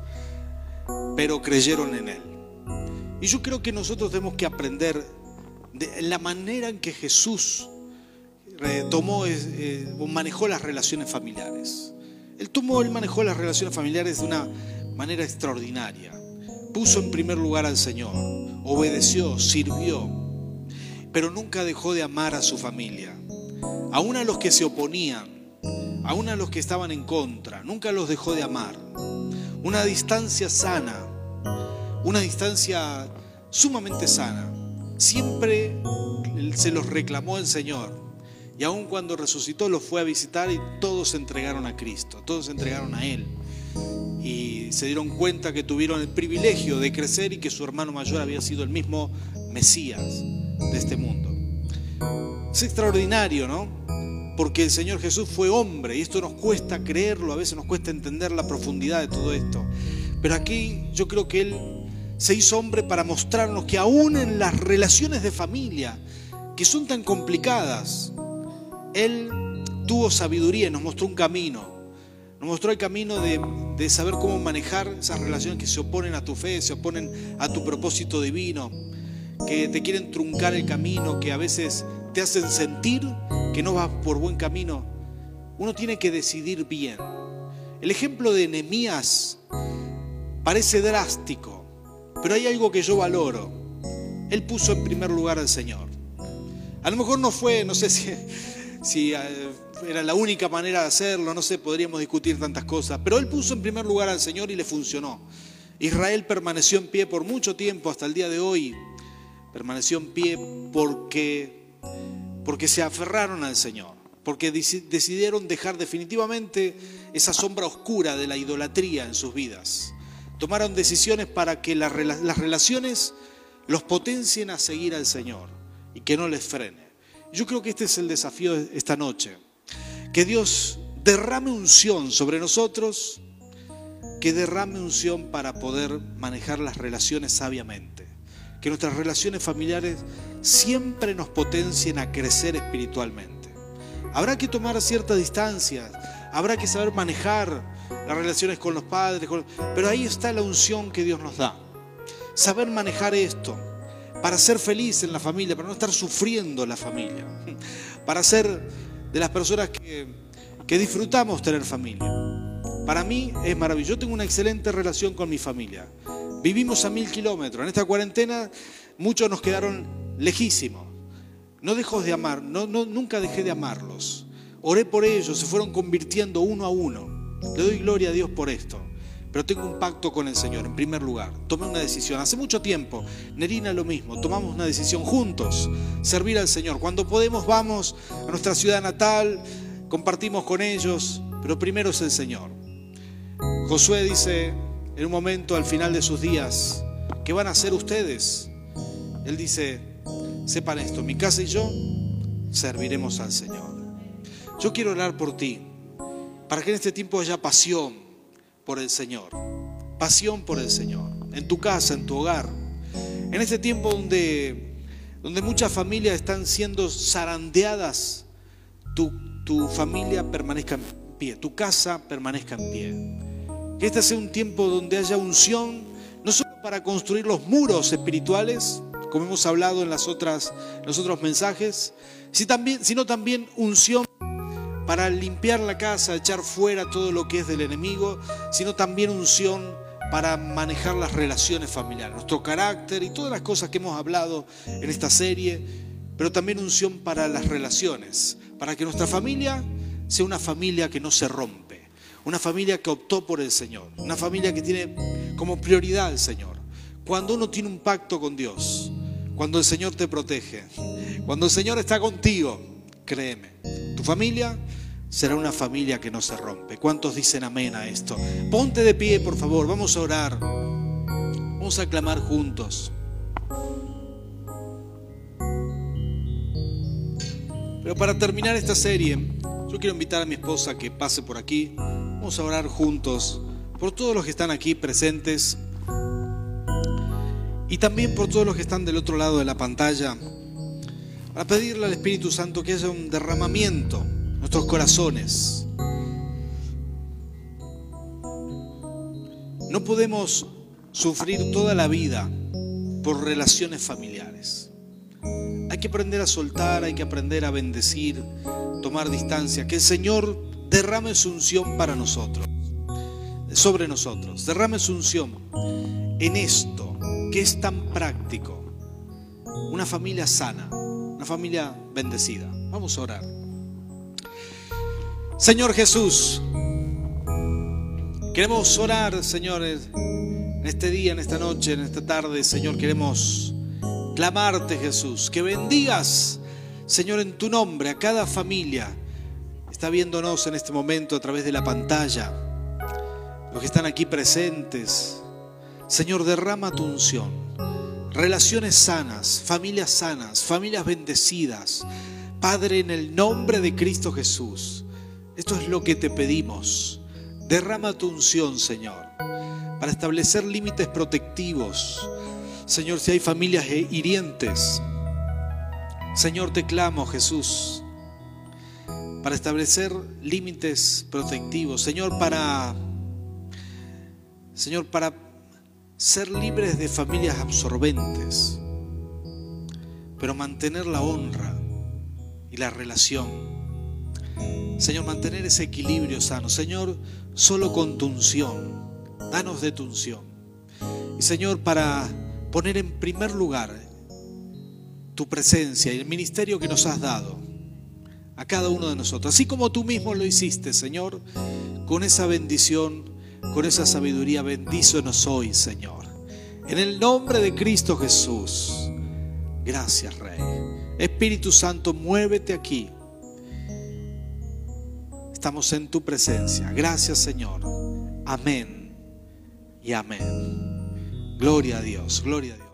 [1.17, 2.23] pero creyeron en él.
[3.21, 5.05] Y yo creo que nosotros tenemos que aprender
[5.75, 7.69] de la manera en que Jesús
[8.63, 11.93] eh, tomó, eh, manejó las relaciones familiares.
[12.39, 14.49] Él tomó, él manejó las relaciones familiares de una
[14.97, 16.20] manera extraordinaria.
[16.73, 18.15] Puso en primer lugar al Señor,
[18.65, 20.09] obedeció, sirvió,
[21.13, 23.15] pero nunca dejó de amar a su familia.
[23.93, 25.57] Aún a los que se oponían,
[26.05, 28.77] aún a los que estaban en contra, nunca los dejó de amar.
[29.65, 30.95] Una distancia sana,
[32.05, 33.09] una distancia
[33.51, 34.53] sumamente sana.
[34.97, 35.83] Siempre
[36.55, 37.99] se los reclamó el Señor.
[38.59, 42.47] Y aun cuando resucitó, los fue a visitar y todos se entregaron a Cristo, todos
[42.47, 43.27] se entregaron a Él.
[44.23, 48.21] Y se dieron cuenta que tuvieron el privilegio de crecer y que su hermano mayor
[48.21, 49.11] había sido el mismo
[49.51, 51.31] Mesías de este mundo.
[52.53, 53.69] Es extraordinario, ¿no?
[54.37, 57.91] Porque el Señor Jesús fue hombre y esto nos cuesta creerlo, a veces nos cuesta
[57.91, 59.65] entender la profundidad de todo esto.
[60.23, 61.55] Pero aquí yo creo que Él
[62.21, 65.99] se hizo hombre para mostrarnos que aún en las relaciones de familia,
[66.55, 68.13] que son tan complicadas,
[68.93, 69.31] él
[69.87, 71.70] tuvo sabiduría y nos mostró un camino.
[72.41, 76.35] Nos mostró el camino de, saber cómo manejar esas relaciones que se oponen a tu
[76.35, 78.71] fe, se oponen a tu propósito divino,
[79.47, 81.85] que te quieren truncar el camino, que a veces
[82.15, 83.03] te hacen sentir
[83.53, 84.87] que no vas por buen camino.
[85.59, 86.97] Uno tiene que decidir bien.
[87.83, 89.39] El ejemplo de Nehemías
[90.43, 91.67] parece drástico,
[92.23, 93.53] pero hay algo que yo valoro.
[94.31, 95.91] Él puso en primer lugar al Señor.
[96.83, 98.09] A lo mejor no fue, no sé si
[98.83, 99.50] si eh,
[99.87, 103.55] era la única manera de hacerlo, no sé, podríamos discutir tantas cosas, pero él puso
[103.55, 105.21] en primer lugar al Señor y le funcionó.
[105.79, 108.75] Israel permaneció en pie por mucho tiempo, hasta el día de hoy,
[109.53, 110.39] permaneció en pie
[110.73, 111.73] porque,
[112.45, 116.77] porque se aferraron al Señor, porque decidieron dejar definitivamente
[117.13, 119.95] esa sombra oscura de la idolatría en sus vidas.
[120.39, 123.15] Tomaron decisiones para que las relaciones
[123.67, 125.49] los potencien a seguir al Señor
[125.95, 126.91] y que no les frene.
[127.33, 129.37] Yo creo que este es el desafío de esta noche.
[130.13, 133.21] Que Dios derrame unción sobre nosotros,
[134.21, 138.09] que derrame unción para poder manejar las relaciones sabiamente.
[138.61, 139.99] Que nuestras relaciones familiares
[140.43, 143.55] siempre nos potencien a crecer espiritualmente.
[144.13, 145.91] Habrá que tomar ciertas distancias,
[146.33, 149.31] habrá que saber manejar las relaciones con los padres,
[149.75, 151.57] pero ahí está la unción que Dios nos da.
[152.35, 153.57] Saber manejar esto
[154.21, 157.25] para ser feliz en la familia, para no estar sufriendo la familia,
[158.05, 160.07] para ser de las personas que,
[160.67, 162.07] que disfrutamos tener familia.
[162.87, 163.95] Para mí es maravilloso.
[163.95, 165.87] Yo tengo una excelente relación con mi familia.
[166.43, 167.63] Vivimos a mil kilómetros.
[167.63, 168.51] En esta cuarentena
[168.99, 169.87] muchos nos quedaron
[170.19, 170.87] lejísimos.
[171.63, 174.27] No dejo de amar, no, nunca dejé de amarlos.
[174.63, 177.39] Oré por ellos, se fueron convirtiendo uno a uno.
[177.57, 178.90] Le doy gloria a Dios por esto
[179.33, 181.33] pero tengo un pacto con el Señor, en primer lugar.
[181.47, 182.21] Tomé una decisión.
[182.21, 183.05] Hace mucho tiempo,
[183.37, 185.71] Nerina lo mismo, tomamos una decisión juntos,
[186.03, 186.81] servir al Señor.
[186.81, 189.43] Cuando podemos vamos a nuestra ciudad natal,
[189.89, 192.51] compartimos con ellos, pero primero es el Señor.
[193.69, 194.53] Josué dice
[194.97, 196.85] en un momento al final de sus días,
[197.25, 198.51] ¿qué van a hacer ustedes?
[199.25, 199.81] Él dice,
[200.47, 201.71] sepan esto, mi casa y yo
[202.51, 203.71] serviremos al Señor.
[204.59, 205.61] Yo quiero orar por ti,
[206.49, 208.10] para que en este tiempo haya pasión
[208.65, 209.31] por el Señor,
[209.99, 212.49] pasión por el Señor, en tu casa, en tu hogar.
[212.95, 214.77] En este tiempo donde,
[215.23, 218.27] donde muchas familias están siendo zarandeadas,
[218.95, 219.13] tu,
[219.45, 220.83] tu familia permanezca en
[221.19, 223.79] pie, tu casa permanezca en pie.
[223.79, 225.85] Que este sea un tiempo donde haya unción,
[226.25, 230.99] no solo para construir los muros espirituales, como hemos hablado en, las otras, en los
[230.99, 231.95] otros mensajes,
[232.33, 234.05] sino también unción
[234.91, 238.19] para limpiar la casa, echar fuera todo lo que es del enemigo,
[238.51, 239.73] sino también unción
[240.11, 244.91] para manejar las relaciones familiares, nuestro carácter y todas las cosas que hemos hablado en
[244.91, 245.65] esta serie,
[246.17, 249.63] pero también unción para las relaciones, para que nuestra familia
[250.09, 251.89] sea una familia que no se rompe,
[252.25, 254.97] una familia que optó por el Señor, una familia que tiene
[255.37, 256.57] como prioridad al Señor.
[257.07, 258.91] Cuando uno tiene un pacto con Dios,
[259.37, 260.65] cuando el Señor te protege,
[261.27, 262.80] cuando el Señor está contigo,
[263.11, 263.51] créeme,
[263.97, 264.57] tu familia
[265.09, 266.79] será una familia que no se rompe.
[266.79, 268.17] ¿Cuántos dicen amén a esto?
[268.53, 270.39] Ponte de pie, por favor, vamos a orar.
[270.39, 272.93] Vamos a clamar juntos.
[277.83, 279.19] Pero para terminar esta serie,
[279.69, 281.73] yo quiero invitar a mi esposa que pase por aquí.
[281.77, 283.43] Vamos a orar juntos
[283.81, 285.59] por todos los que están aquí presentes
[287.69, 290.17] y también por todos los que están del otro lado de la pantalla,
[291.33, 294.05] para pedirle al Espíritu Santo que haya un derramamiento
[294.41, 295.67] nuestros corazones.
[299.71, 300.47] No podemos
[300.93, 302.29] sufrir toda la vida
[303.05, 304.71] por relaciones familiares.
[305.71, 308.23] Hay que aprender a soltar, hay que aprender a bendecir,
[308.83, 309.67] tomar distancia.
[309.67, 312.47] Que el Señor derrame su unción para nosotros,
[313.53, 314.47] sobre nosotros.
[314.47, 315.37] Derrame su unción
[316.19, 316.99] en esto
[317.31, 318.65] que es tan práctico.
[319.71, 320.69] Una familia sana,
[321.21, 322.51] una familia bendecida.
[322.71, 323.23] Vamos a orar.
[325.37, 326.41] Señor Jesús,
[328.33, 333.53] queremos orar, Señor, en este día, en esta noche, en esta tarde, Señor, queremos
[334.17, 336.41] clamarte, Jesús, que bendigas,
[336.87, 338.89] Señor, en tu nombre a cada familia.
[339.71, 342.33] Está viéndonos en este momento a través de la pantalla,
[343.53, 345.21] los que están aquí presentes.
[345.87, 347.50] Señor, derrama tu unción.
[348.13, 351.87] Relaciones sanas, familias sanas, familias bendecidas.
[352.41, 354.85] Padre, en el nombre de Cristo Jesús.
[355.37, 357.01] Esto es lo que te pedimos.
[357.47, 359.07] Derrama tu unción, Señor,
[359.79, 362.09] para establecer límites protectivos.
[362.67, 364.83] Señor, si hay familias hirientes,
[366.15, 367.83] Señor, te clamo, Jesús,
[369.23, 369.93] para establecer
[370.23, 371.83] límites protectivos.
[371.83, 372.75] Señor, para
[374.55, 375.15] Señor, para
[376.01, 378.59] ser libres de familias absorbentes,
[380.19, 381.61] pero mantener la honra
[382.51, 383.51] y la relación
[384.81, 386.49] Señor, mantener ese equilibrio sano.
[386.49, 386.97] Señor,
[387.35, 388.89] solo con tu unción,
[389.31, 390.25] danos de tu unción.
[391.19, 392.09] Y Señor, para
[392.51, 393.79] poner en primer lugar
[395.15, 397.39] tu presencia y el ministerio que nos has dado
[398.37, 401.21] a cada uno de nosotros, así como tú mismo lo hiciste, Señor,
[401.85, 403.10] con esa bendición,
[403.55, 406.05] con esa sabiduría, bendícenos hoy, Señor.
[406.69, 408.91] En el nombre de Cristo Jesús.
[409.65, 410.41] Gracias, Rey.
[410.99, 412.91] Espíritu Santo, muévete aquí
[415.41, 416.71] Estamos en tu presencia.
[416.71, 417.63] Gracias Señor.
[418.27, 418.95] Amén
[419.83, 421.39] y amén.
[421.39, 422.70] Gloria a Dios, gloria a Dios.